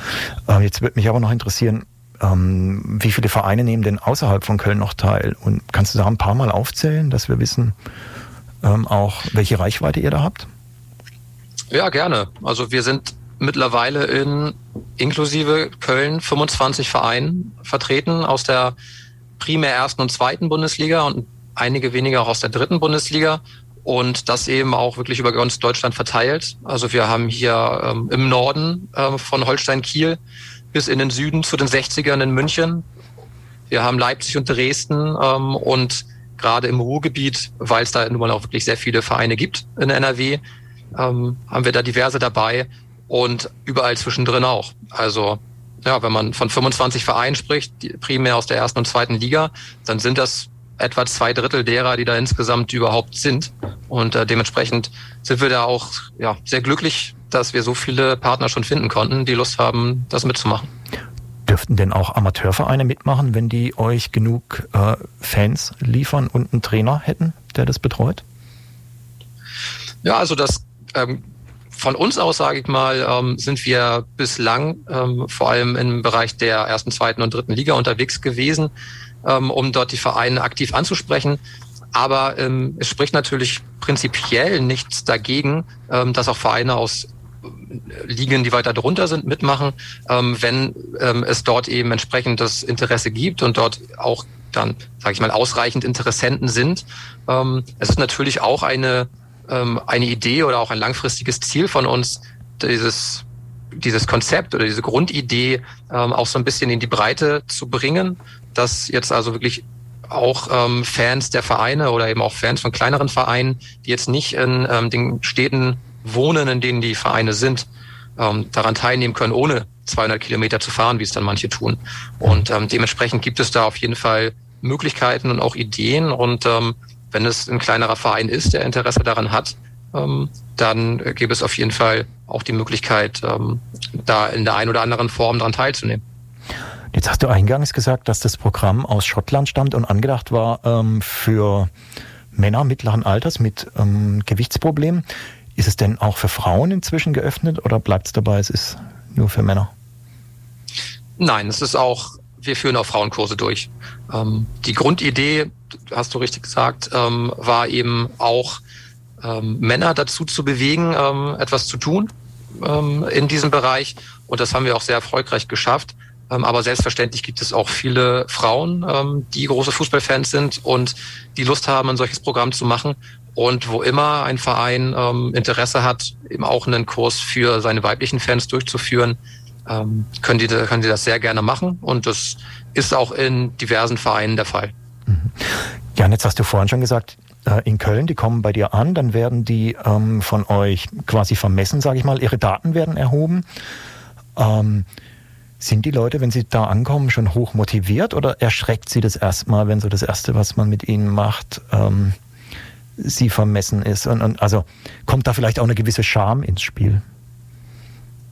[0.48, 1.84] Äh, jetzt würde mich aber noch interessieren,
[2.20, 5.36] ähm, wie viele Vereine nehmen denn außerhalb von Köln noch teil?
[5.40, 7.72] Und kannst du da ein paar Mal aufzählen, dass wir wissen,
[8.62, 10.46] ähm, auch welche Reichweite ihr da habt?
[11.70, 12.28] Ja, gerne.
[12.42, 14.54] Also wir sind mittlerweile in
[14.96, 18.74] inklusive Köln 25 Vereinen vertreten aus der
[19.38, 23.40] primär ersten und zweiten Bundesliga und einige weniger auch aus der dritten Bundesliga
[23.82, 26.58] und das eben auch wirklich über ganz Deutschland verteilt.
[26.64, 30.18] Also wir haben hier ähm, im Norden ähm, von Holstein Kiel
[30.72, 32.84] bis in den Süden zu den 60ern in München.
[33.68, 36.04] Wir haben Leipzig und Dresden ähm, und
[36.36, 39.90] gerade im Ruhrgebiet, weil es da nun mal auch wirklich sehr viele Vereine gibt in
[39.90, 40.38] NRW,
[40.98, 42.68] ähm, haben wir da diverse dabei
[43.08, 44.72] und überall zwischendrin auch.
[44.90, 45.38] Also
[45.84, 49.50] ja, wenn man von 25 Vereinen spricht, primär aus der ersten und zweiten Liga,
[49.84, 53.52] dann sind das etwa zwei Drittel derer, die da insgesamt überhaupt sind.
[53.88, 54.90] Und äh, dementsprechend
[55.22, 59.24] sind wir da auch ja, sehr glücklich, dass wir so viele Partner schon finden konnten,
[59.24, 60.68] die Lust haben, das mitzumachen.
[61.48, 67.00] Dürften denn auch Amateurvereine mitmachen, wenn die euch genug äh, Fans liefern und einen Trainer
[67.00, 68.22] hätten, der das betreut?
[70.02, 70.64] Ja, also das
[70.94, 71.24] ähm,
[71.80, 76.36] von uns aus, sage ich mal, ähm, sind wir bislang ähm, vor allem im Bereich
[76.36, 78.70] der ersten, zweiten und dritten Liga unterwegs gewesen,
[79.26, 81.38] ähm, um dort die Vereine aktiv anzusprechen.
[81.92, 87.08] Aber ähm, es spricht natürlich prinzipiell nichts dagegen, ähm, dass auch Vereine aus
[88.06, 89.72] Ligen, die weiter drunter sind, mitmachen,
[90.08, 95.12] ähm, wenn ähm, es dort eben entsprechend das Interesse gibt und dort auch dann, sage
[95.12, 96.84] ich mal, ausreichend Interessenten sind.
[97.28, 99.08] Ähm, es ist natürlich auch eine
[99.48, 102.20] eine Idee oder auch ein langfristiges Ziel von uns,
[102.62, 103.24] dieses
[103.74, 108.16] dieses Konzept oder diese Grundidee ähm, auch so ein bisschen in die Breite zu bringen,
[108.54, 109.64] dass jetzt also wirklich
[110.08, 114.34] auch ähm, Fans der Vereine oder eben auch Fans von kleineren Vereinen, die jetzt nicht
[114.34, 117.66] in ähm, den Städten wohnen, in denen die Vereine sind,
[118.18, 121.78] ähm, daran teilnehmen können, ohne 200 Kilometer zu fahren, wie es dann manche tun.
[122.18, 124.32] Und ähm, dementsprechend gibt es da auf jeden Fall
[124.62, 126.74] Möglichkeiten und auch Ideen und ähm,
[127.12, 129.56] wenn es ein kleinerer Verein ist, der Interesse daran hat,
[129.94, 133.60] ähm, dann gäbe es auf jeden Fall auch die Möglichkeit, ähm,
[134.04, 136.04] da in der einen oder anderen Form daran teilzunehmen.
[136.94, 141.00] Jetzt hast du eingangs gesagt, dass das Programm aus Schottland stammt und angedacht war ähm,
[141.02, 141.68] für
[142.32, 145.04] Männer mittleren Alters mit ähm, Gewichtsproblemen.
[145.56, 148.76] Ist es denn auch für Frauen inzwischen geöffnet oder bleibt es dabei, es ist
[149.14, 149.70] nur für Männer?
[151.18, 153.68] Nein, es ist auch, wir führen auch Frauenkurse durch.
[154.12, 155.50] Ähm, die Grundidee
[155.94, 158.60] hast du richtig gesagt, ähm, war eben auch
[159.22, 162.10] ähm, Männer dazu zu bewegen, ähm, etwas zu tun
[162.64, 163.96] ähm, in diesem Bereich.
[164.26, 165.94] Und das haben wir auch sehr erfolgreich geschafft.
[166.30, 170.94] Ähm, aber selbstverständlich gibt es auch viele Frauen, die große Fußballfans sind und
[171.36, 172.94] die Lust haben, ein solches Programm zu machen.
[173.34, 178.20] Und wo immer ein Verein ähm, Interesse hat, eben auch einen Kurs für seine weiblichen
[178.20, 179.18] Fans durchzuführen,
[179.68, 182.36] ähm, können, die, können die das sehr gerne machen und das
[182.74, 184.72] ist auch in diversen Vereinen der Fall.
[185.06, 185.30] Mhm.
[185.96, 188.94] Jan, jetzt hast du vorhin schon gesagt, äh, in Köln, die kommen bei dir an,
[188.94, 193.44] dann werden die ähm, von euch quasi vermessen, sage ich mal, ihre Daten werden erhoben.
[194.36, 194.84] Ähm,
[195.58, 199.68] sind die Leute, wenn sie da ankommen, schon hoch motiviert oder erschreckt sie das erstmal,
[199.68, 202.14] wenn so das Erste, was man mit ihnen macht, ähm,
[202.96, 204.06] sie vermessen ist?
[204.06, 204.64] Und, und also
[205.06, 207.02] kommt da vielleicht auch eine gewisse Scham ins Spiel?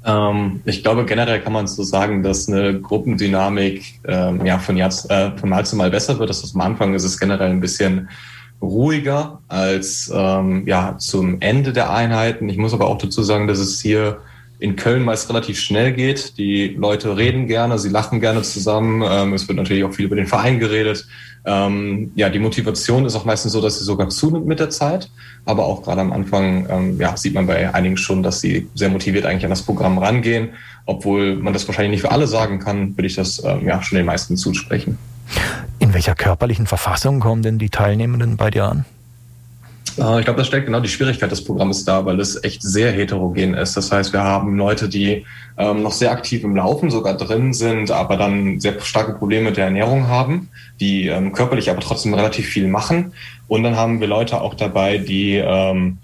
[0.04, 4.92] Ähm, ich glaube, generell kann man so sagen, dass eine Gruppendynamik ähm, ja, von, Jahr,
[5.08, 6.30] äh, von Mal zu Mal besser wird.
[6.30, 8.08] Das ist am Anfang ist es generell ein bisschen
[8.60, 12.48] ruhiger als ähm, ja, zum Ende der Einheiten.
[12.48, 14.20] Ich muss aber auch dazu sagen, dass es hier
[14.58, 16.36] in Köln meist relativ schnell geht.
[16.36, 19.02] Die Leute reden gerne, sie lachen gerne zusammen.
[19.08, 21.06] Ähm, es wird natürlich auch viel über den Verein geredet.
[21.44, 25.10] Ähm, ja, die Motivation ist auch meistens so, dass sie sogar zunimmt mit der Zeit.
[25.44, 28.88] Aber auch gerade am Anfang ähm, ja, sieht man bei einigen schon, dass sie sehr
[28.88, 30.50] motiviert eigentlich an das Programm rangehen.
[30.86, 33.96] Obwohl man das wahrscheinlich nicht für alle sagen kann, würde ich das ähm, ja schon
[33.96, 34.98] den meisten zusprechen.
[35.78, 38.84] In welcher körperlichen Verfassung kommen denn die Teilnehmenden bei dir an?
[39.98, 42.92] Äh, ich glaube, das stellt genau die Schwierigkeit des Programms dar, weil es echt sehr
[42.92, 43.76] heterogen ist.
[43.76, 45.24] Das heißt, wir haben Leute, die
[45.56, 49.66] ähm, noch sehr aktiv im Laufen sogar drin sind, aber dann sehr starke Probleme der
[49.66, 53.12] Ernährung haben, die ähm, körperlich aber trotzdem relativ viel machen.
[53.46, 55.98] Und dann haben wir Leute auch dabei, die ähm,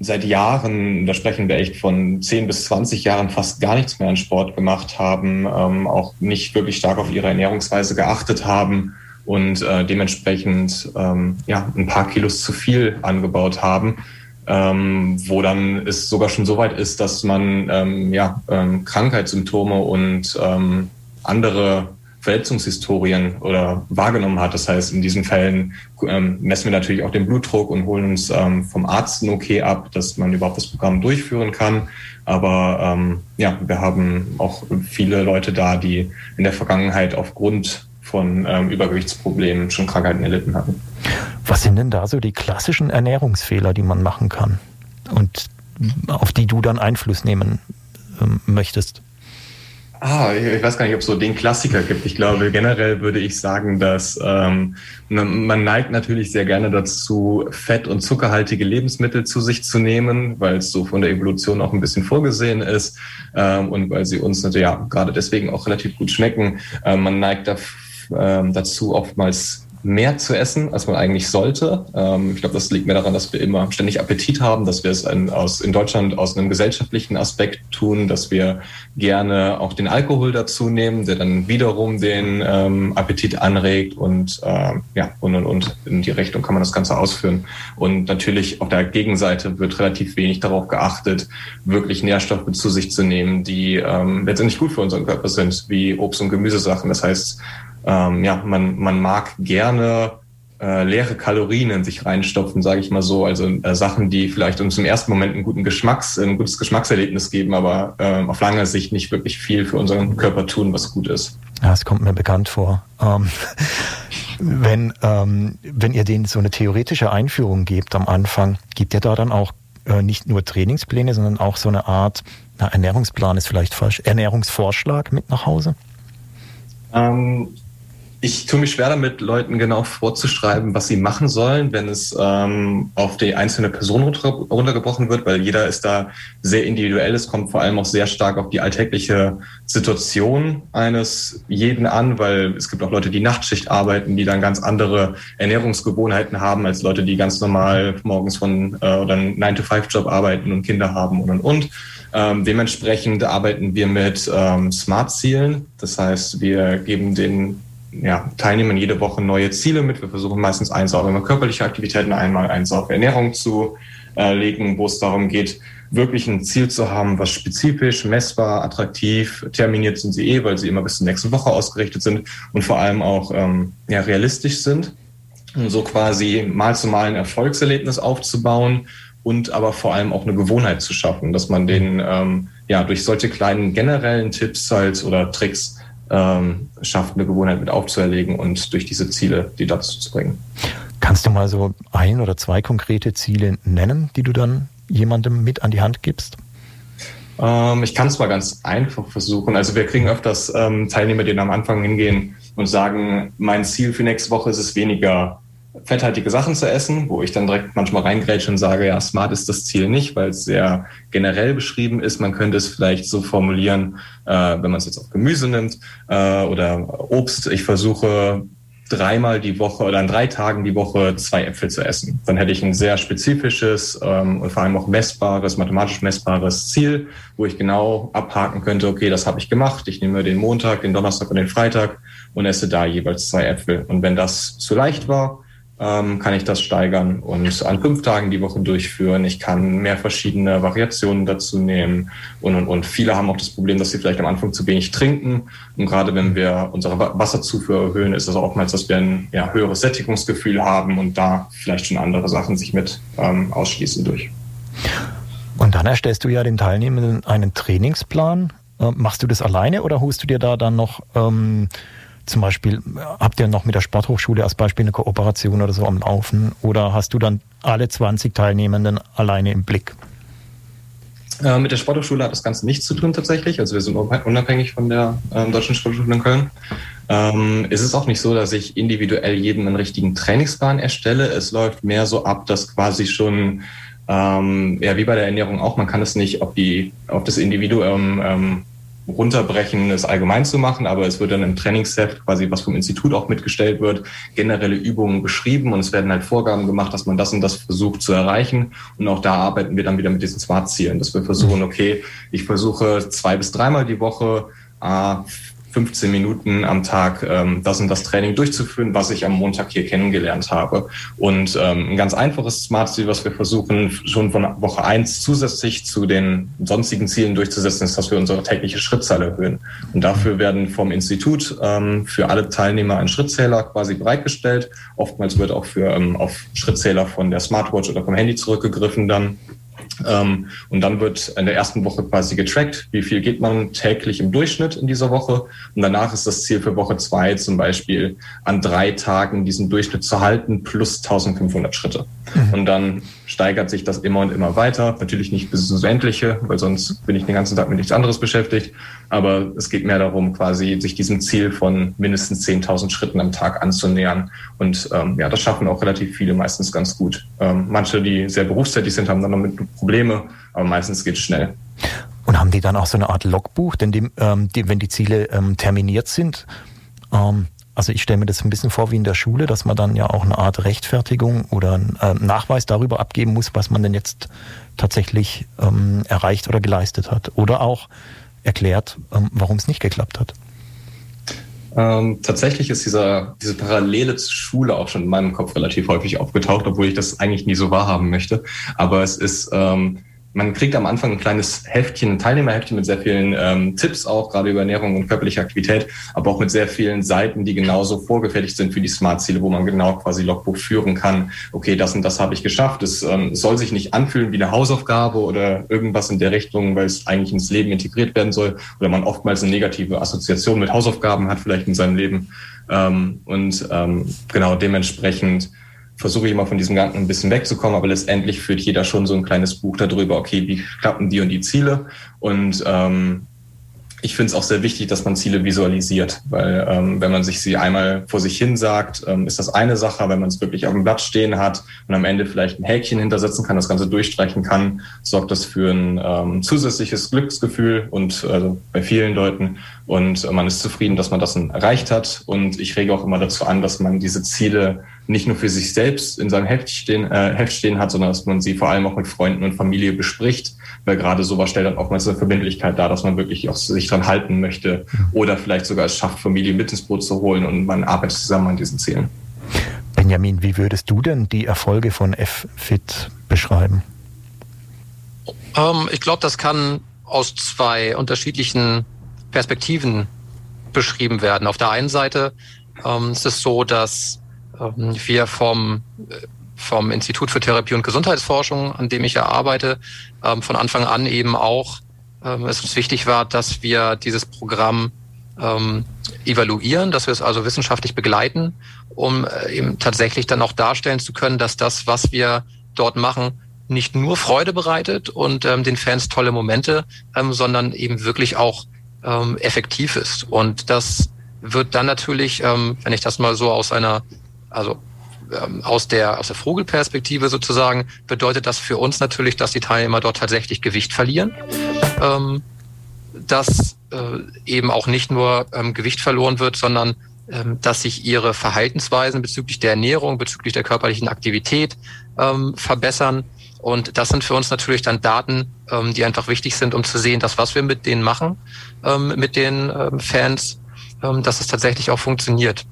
[0.00, 4.08] seit Jahren, da sprechen wir echt von 10 bis 20 Jahren, fast gar nichts mehr
[4.08, 9.62] an Sport gemacht haben, ähm, auch nicht wirklich stark auf ihre Ernährungsweise geachtet haben und
[9.62, 13.98] äh, dementsprechend ähm, ja, ein paar Kilos zu viel angebaut haben,
[14.46, 19.78] ähm, wo dann es sogar schon so weit ist, dass man ähm, ja, ähm, Krankheitssymptome
[19.78, 20.90] und ähm,
[21.22, 21.88] andere
[22.20, 24.52] Verletzungshistorien oder wahrgenommen hat.
[24.52, 25.72] Das heißt, in diesen Fällen
[26.06, 29.62] ähm, messen wir natürlich auch den Blutdruck und holen uns ähm, vom Arzt ein Okay
[29.62, 31.88] ab, dass man überhaupt das Programm durchführen kann.
[32.26, 38.46] Aber ähm, ja, wir haben auch viele Leute da, die in der Vergangenheit aufgrund von
[38.48, 40.80] ähm, Übergewichtsproblemen schon Krankheiten erlitten hatten.
[41.46, 44.58] Was sind denn da so die klassischen Ernährungsfehler, die man machen kann
[45.14, 45.46] und
[46.08, 47.58] auf die du dann Einfluss nehmen
[48.20, 49.02] ähm, möchtest?
[50.02, 52.06] Ah, ich weiß gar nicht, ob es so den Klassiker gibt.
[52.06, 54.76] Ich glaube, generell würde ich sagen, dass ähm,
[55.10, 60.56] man neigt natürlich sehr gerne dazu, fett- und zuckerhaltige Lebensmittel zu sich zu nehmen, weil
[60.56, 62.96] es so von der Evolution auch ein bisschen vorgesehen ist
[63.34, 66.60] ähm, und weil sie uns ja gerade deswegen auch relativ gut schmecken.
[66.82, 67.76] Ähm, man neigt dafür
[68.16, 71.86] ähm, dazu, oftmals mehr zu essen, als man eigentlich sollte.
[71.94, 74.90] Ähm, ich glaube, das liegt mir daran, dass wir immer ständig Appetit haben, dass wir
[74.90, 78.60] es ein, aus, in Deutschland aus einem gesellschaftlichen Aspekt tun, dass wir
[78.96, 84.72] gerne auch den Alkohol dazu nehmen, der dann wiederum den ähm, Appetit anregt und äh,
[84.94, 87.46] ja, und, und, und in die Richtung kann man das Ganze ausführen.
[87.76, 91.28] Und natürlich auf der Gegenseite wird relativ wenig darauf geachtet,
[91.64, 95.94] wirklich Nährstoffe zu sich zu nehmen, die ähm, letztendlich gut für unseren Körper sind, wie
[95.94, 96.90] Obst- und Gemüsesachen.
[96.90, 97.40] Das heißt,
[97.84, 100.12] ähm, ja, man, man mag gerne
[100.60, 103.24] äh, leere Kalorien in sich reinstopfen, sage ich mal so.
[103.24, 107.30] Also äh, Sachen, die vielleicht uns im ersten Moment einen guten Geschmacks, ein gutes Geschmackserlebnis
[107.30, 111.08] geben, aber äh, auf lange Sicht nicht wirklich viel für unseren Körper tun, was gut
[111.08, 111.38] ist.
[111.62, 112.82] Ja, es kommt mir bekannt vor.
[113.00, 113.28] Ähm,
[114.38, 119.14] wenn, ähm, wenn ihr denen so eine theoretische Einführung gebt am Anfang, gibt ihr da
[119.14, 119.52] dann auch
[119.86, 122.22] äh, nicht nur Trainingspläne, sondern auch so eine Art,
[122.58, 125.74] na, Ernährungsplan ist vielleicht falsch, Ernährungsvorschlag mit nach Hause?
[126.92, 127.48] Ähm,
[128.22, 132.90] ich tue mich schwer damit, Leuten genau vorzuschreiben, was sie machen sollen, wenn es ähm,
[132.94, 136.10] auf die einzelne Person runtergebrochen wird, weil jeder ist da
[136.42, 137.14] sehr individuell.
[137.14, 142.54] Es kommt vor allem auch sehr stark auf die alltägliche Situation eines jeden an, weil
[142.58, 147.04] es gibt auch Leute, die Nachtschicht arbeiten, die dann ganz andere Ernährungsgewohnheiten haben als Leute,
[147.04, 151.40] die ganz normal morgens von äh, oder einen 9-to-5-Job arbeiten und Kinder haben und und
[151.40, 151.70] und.
[152.12, 155.66] Ähm, dementsprechend arbeiten wir mit ähm, Smart-Zielen.
[155.78, 157.60] Das heißt, wir geben den
[157.92, 160.00] ja, Teilnehmern jede Woche neue Ziele mit.
[160.00, 163.76] Wir versuchen meistens eins auf immer körperliche Aktivitäten, einmal eins auf Ernährung zu
[164.16, 169.44] äh, legen, wo es darum geht, wirklich ein Ziel zu haben, was spezifisch, messbar, attraktiv,
[169.52, 172.78] terminiert sind sie eh, weil sie immer bis zur nächsten Woche ausgerichtet sind und vor
[172.78, 174.94] allem auch ähm, ja, realistisch sind.
[175.56, 178.86] Um so quasi mal zu mal ein Erfolgserlebnis aufzubauen
[179.24, 183.02] und aber vor allem auch eine Gewohnheit zu schaffen, dass man den ähm, ja durch
[183.02, 188.84] solche kleinen generellen Tipps halt oder Tricks ähm, schafft, eine Gewohnheit mit aufzuerlegen und durch
[188.84, 190.38] diese Ziele die dazu zu bringen.
[191.00, 195.62] Kannst du mal so ein oder zwei konkrete Ziele nennen, die du dann jemandem mit
[195.62, 196.36] an die Hand gibst?
[197.38, 199.56] Ähm, ich kann es mal ganz einfach versuchen.
[199.56, 204.02] Also wir kriegen öfters ähm, Teilnehmer, die am Anfang hingehen und sagen, mein Ziel für
[204.02, 205.40] nächste Woche ist es weniger
[205.84, 209.48] fetthaltige Sachen zu essen, wo ich dann direkt manchmal reingrätsche und sage, ja, smart ist
[209.48, 212.20] das Ziel nicht, weil es sehr generell beschrieben ist.
[212.20, 215.78] Man könnte es vielleicht so formulieren, äh, wenn man es jetzt auf Gemüse nimmt
[216.08, 217.46] äh, oder Obst.
[217.46, 218.42] Ich versuche
[218.90, 222.20] dreimal die Woche oder an drei Tagen die Woche zwei Äpfel zu essen.
[222.26, 227.06] Dann hätte ich ein sehr spezifisches ähm, und vor allem auch messbares, mathematisch messbares Ziel,
[227.36, 229.86] wo ich genau abhaken könnte, okay, das habe ich gemacht.
[229.86, 231.98] Ich nehme den Montag, den Donnerstag und den Freitag
[232.34, 233.84] und esse da jeweils zwei Äpfel.
[233.86, 235.44] Und wenn das zu leicht war,
[235.80, 239.24] ähm, kann ich das steigern und an fünf Tagen die Woche durchführen.
[239.24, 242.10] Ich kann mehr verschiedene Variationen dazu nehmen
[242.42, 242.84] und, und, und.
[242.84, 245.44] Viele haben auch das Problem, dass sie vielleicht am Anfang zu wenig trinken.
[245.78, 249.50] Und gerade wenn wir unsere Wasserzufuhr erhöhen, ist es auch oftmals, dass wir ein ja,
[249.52, 254.30] höheres Sättigungsgefühl haben und da vielleicht schon andere Sachen sich mit ähm, ausschließen durch.
[255.56, 258.52] Und dann erstellst du ja den Teilnehmenden einen Trainingsplan.
[258.80, 261.68] Äh, machst du das alleine oder holst du dir da dann noch ähm,
[262.30, 262.82] zum Beispiel,
[263.18, 266.52] habt ihr noch mit der Sporthochschule als Beispiel eine Kooperation oder so am Laufen?
[266.62, 269.94] Oder hast du dann alle 20 Teilnehmenden alleine im Blick?
[271.44, 273.60] Äh, mit der Sporthochschule hat das Ganze nichts zu tun tatsächlich.
[273.60, 276.50] Also wir sind unabhängig von der äh, Deutschen Sporthochschule in Köln.
[277.08, 281.26] Ähm, es ist auch nicht so, dass ich individuell jedem einen richtigen Trainingsplan erstelle.
[281.26, 283.62] Es läuft mehr so ab, dass quasi schon
[284.10, 287.38] ähm, ja, wie bei der Ernährung auch, man kann es nicht auf, die, auf das
[287.38, 288.64] Individuum ähm,
[289.10, 293.12] runterbrechen, es allgemein zu machen, aber es wird dann im Trainingsheft quasi, was vom Institut
[293.14, 297.32] auch mitgestellt wird, generelle Übungen beschrieben und es werden halt Vorgaben gemacht, dass man das
[297.32, 298.72] und das versucht zu erreichen.
[298.98, 302.44] Und auch da arbeiten wir dann wieder mit diesen Smart-Zielen, dass wir versuchen, okay, ich
[302.44, 304.46] versuche zwei bis dreimal die Woche
[304.80, 305.14] äh,
[305.70, 309.86] 15 Minuten am Tag ähm, das und das Training durchzuführen, was ich am Montag hier
[309.86, 310.88] kennengelernt habe.
[311.16, 315.84] Und ähm, ein ganz einfaches Smart Ziel, was wir versuchen, schon von Woche eins zusätzlich
[315.84, 319.60] zu den sonstigen Zielen durchzusetzen, ist, dass wir unsere tägliche Schrittzahl erhöhen.
[319.92, 324.70] Und dafür werden vom Institut ähm, für alle Teilnehmer ein Schrittzähler quasi bereitgestellt.
[324.96, 329.38] Oftmals wird auch für ähm, auf Schrittzähler von der Smartwatch oder vom Handy zurückgegriffen dann.
[330.06, 334.20] Ähm, und dann wird in der ersten Woche quasi getrackt, wie viel geht man täglich
[334.20, 335.44] im Durchschnitt in dieser Woche.
[335.74, 340.04] Und danach ist das Ziel für Woche zwei zum Beispiel an drei Tagen diesen Durchschnitt
[340.04, 342.06] zu halten plus 1500 Schritte.
[342.34, 342.54] Mhm.
[342.54, 344.96] Und dann steigert sich das immer und immer weiter.
[344.98, 348.18] Natürlich nicht bis ins Endliche, weil sonst bin ich den ganzen Tag mit nichts anderes
[348.18, 348.72] beschäftigt.
[349.10, 353.60] Aber es geht mehr darum, quasi sich diesem Ziel von mindestens 10.000 Schritten am Tag
[353.62, 354.30] anzunähern.
[354.58, 357.26] Und ähm, ja, das schaffen auch relativ viele meistens ganz gut.
[357.40, 361.54] Ähm, manche, die sehr berufstätig sind, haben dann damit Probleme, aber meistens geht es schnell.
[362.24, 364.88] Und haben die dann auch so eine Art Logbuch, denn die, ähm, die, wenn die
[364.88, 366.46] Ziele ähm, terminiert sind,
[367.12, 369.74] ähm, also ich stelle mir das ein bisschen vor wie in der Schule, dass man
[369.74, 373.82] dann ja auch eine Art Rechtfertigung oder einen äh, Nachweis darüber abgeben muss, was man
[373.82, 374.28] denn jetzt
[374.76, 377.32] tatsächlich ähm, erreicht oder geleistet hat.
[377.36, 377.88] Oder auch
[378.42, 380.34] erklärt, ähm, warum es nicht geklappt hat.
[381.76, 386.18] Ähm, tatsächlich ist dieser, diese Parallele zur Schule auch schon in meinem Kopf relativ häufig
[386.18, 388.42] aufgetaucht, obwohl ich das eigentlich nie so wahrhaben möchte.
[388.76, 389.98] Aber es ist ähm,
[390.32, 394.30] man kriegt am Anfang ein kleines Heftchen, ein Teilnehmerheftchen mit sehr vielen ähm, Tipps auch,
[394.30, 398.56] gerade über Ernährung und körperliche Aktivität, aber auch mit sehr vielen Seiten, die genauso vorgefertigt
[398.56, 401.32] sind für die Smart-Ziele, wo man genau quasi Logbuch führen kann.
[401.52, 402.82] Okay, das und das habe ich geschafft.
[402.82, 406.86] Es ähm, soll sich nicht anfühlen wie eine Hausaufgabe oder irgendwas in der Richtung, weil
[406.86, 411.28] es eigentlich ins Leben integriert werden soll oder man oftmals eine negative Assoziation mit Hausaufgaben
[411.28, 412.28] hat vielleicht in seinem Leben.
[412.70, 415.50] Ähm, und ähm, genau dementsprechend
[416.00, 419.14] versuche ich immer von diesem Ganzen ein bisschen wegzukommen, aber letztendlich führt jeder schon so
[419.14, 421.86] ein kleines Buch darüber, okay, wie klappen die und die Ziele?
[422.20, 423.26] Und ähm,
[424.02, 427.42] ich finde es auch sehr wichtig, dass man Ziele visualisiert, weil ähm, wenn man sich
[427.42, 430.66] sie einmal vor sich hin sagt, ähm, ist das eine Sache, wenn man es wirklich
[430.66, 433.86] auf dem Blatt stehen hat und am Ende vielleicht ein Häkchen hintersetzen kann, das Ganze
[433.86, 439.58] durchstreichen kann, sorgt das für ein ähm, zusätzliches Glücksgefühl und also bei vielen Leuten.
[439.86, 442.22] Und man ist zufrieden, dass man das erreicht hat.
[442.26, 445.74] Und ich rege auch immer dazu an, dass man diese Ziele nicht nur für sich
[445.74, 448.86] selbst in seinem Heft stehen, äh, Heft stehen hat, sondern dass man sie vor allem
[448.86, 452.88] auch mit Freunden und Familie bespricht, weil gerade sowas stellt dann oftmals eine Verbindlichkeit dar,
[452.88, 456.70] dass man wirklich auch sich dran halten möchte oder vielleicht sogar es schafft, Familie mit
[456.70, 459.08] ins Boot zu holen und man arbeitet zusammen an diesen Zielen.
[459.96, 463.82] Benjamin, wie würdest du denn die Erfolge von F-Fit beschreiben?
[465.56, 468.84] Ähm, ich glaube, das kann aus zwei unterschiedlichen
[469.32, 470.06] Perspektiven
[470.72, 471.48] beschrieben werden.
[471.48, 472.32] Auf der einen Seite
[472.84, 474.19] ähm, ist es so, dass
[474.76, 475.82] wir vom
[476.54, 479.80] vom Institut für Therapie und Gesundheitsforschung, an dem ich ja arbeite,
[480.22, 481.80] ähm, von Anfang an eben auch
[482.24, 484.92] ähm, es uns wichtig war, dass wir dieses Programm
[485.40, 485.84] ähm,
[486.26, 488.54] evaluieren, dass wir es also wissenschaftlich begleiten,
[488.90, 492.44] um äh, eben tatsächlich dann auch darstellen zu können, dass das, was wir
[492.74, 496.84] dort machen, nicht nur Freude bereitet und ähm, den Fans tolle Momente,
[497.16, 498.64] ähm, sondern eben wirklich auch
[499.04, 500.24] ähm, effektiv ist.
[500.24, 504.02] Und das wird dann natürlich, ähm, wenn ich das mal so aus einer,
[504.50, 504.78] also
[505.32, 510.00] ähm, aus der, aus der Vogelperspektive sozusagen bedeutet das für uns natürlich, dass die Teilnehmer
[510.00, 511.32] dort tatsächlich Gewicht verlieren.
[512.00, 512.42] Ähm,
[513.14, 513.96] dass äh,
[514.46, 516.94] eben auch nicht nur ähm, Gewicht verloren wird, sondern
[517.30, 521.76] ähm, dass sich ihre Verhaltensweisen bezüglich der Ernährung, bezüglich der körperlichen Aktivität
[522.18, 523.24] ähm, verbessern.
[523.58, 526.98] Und das sind für uns natürlich dann Daten, ähm, die einfach wichtig sind, um zu
[526.98, 528.38] sehen, dass was wir mit denen machen,
[528.84, 530.60] ähm, mit den ähm, Fans,
[531.02, 532.64] ähm, dass es tatsächlich auch funktioniert.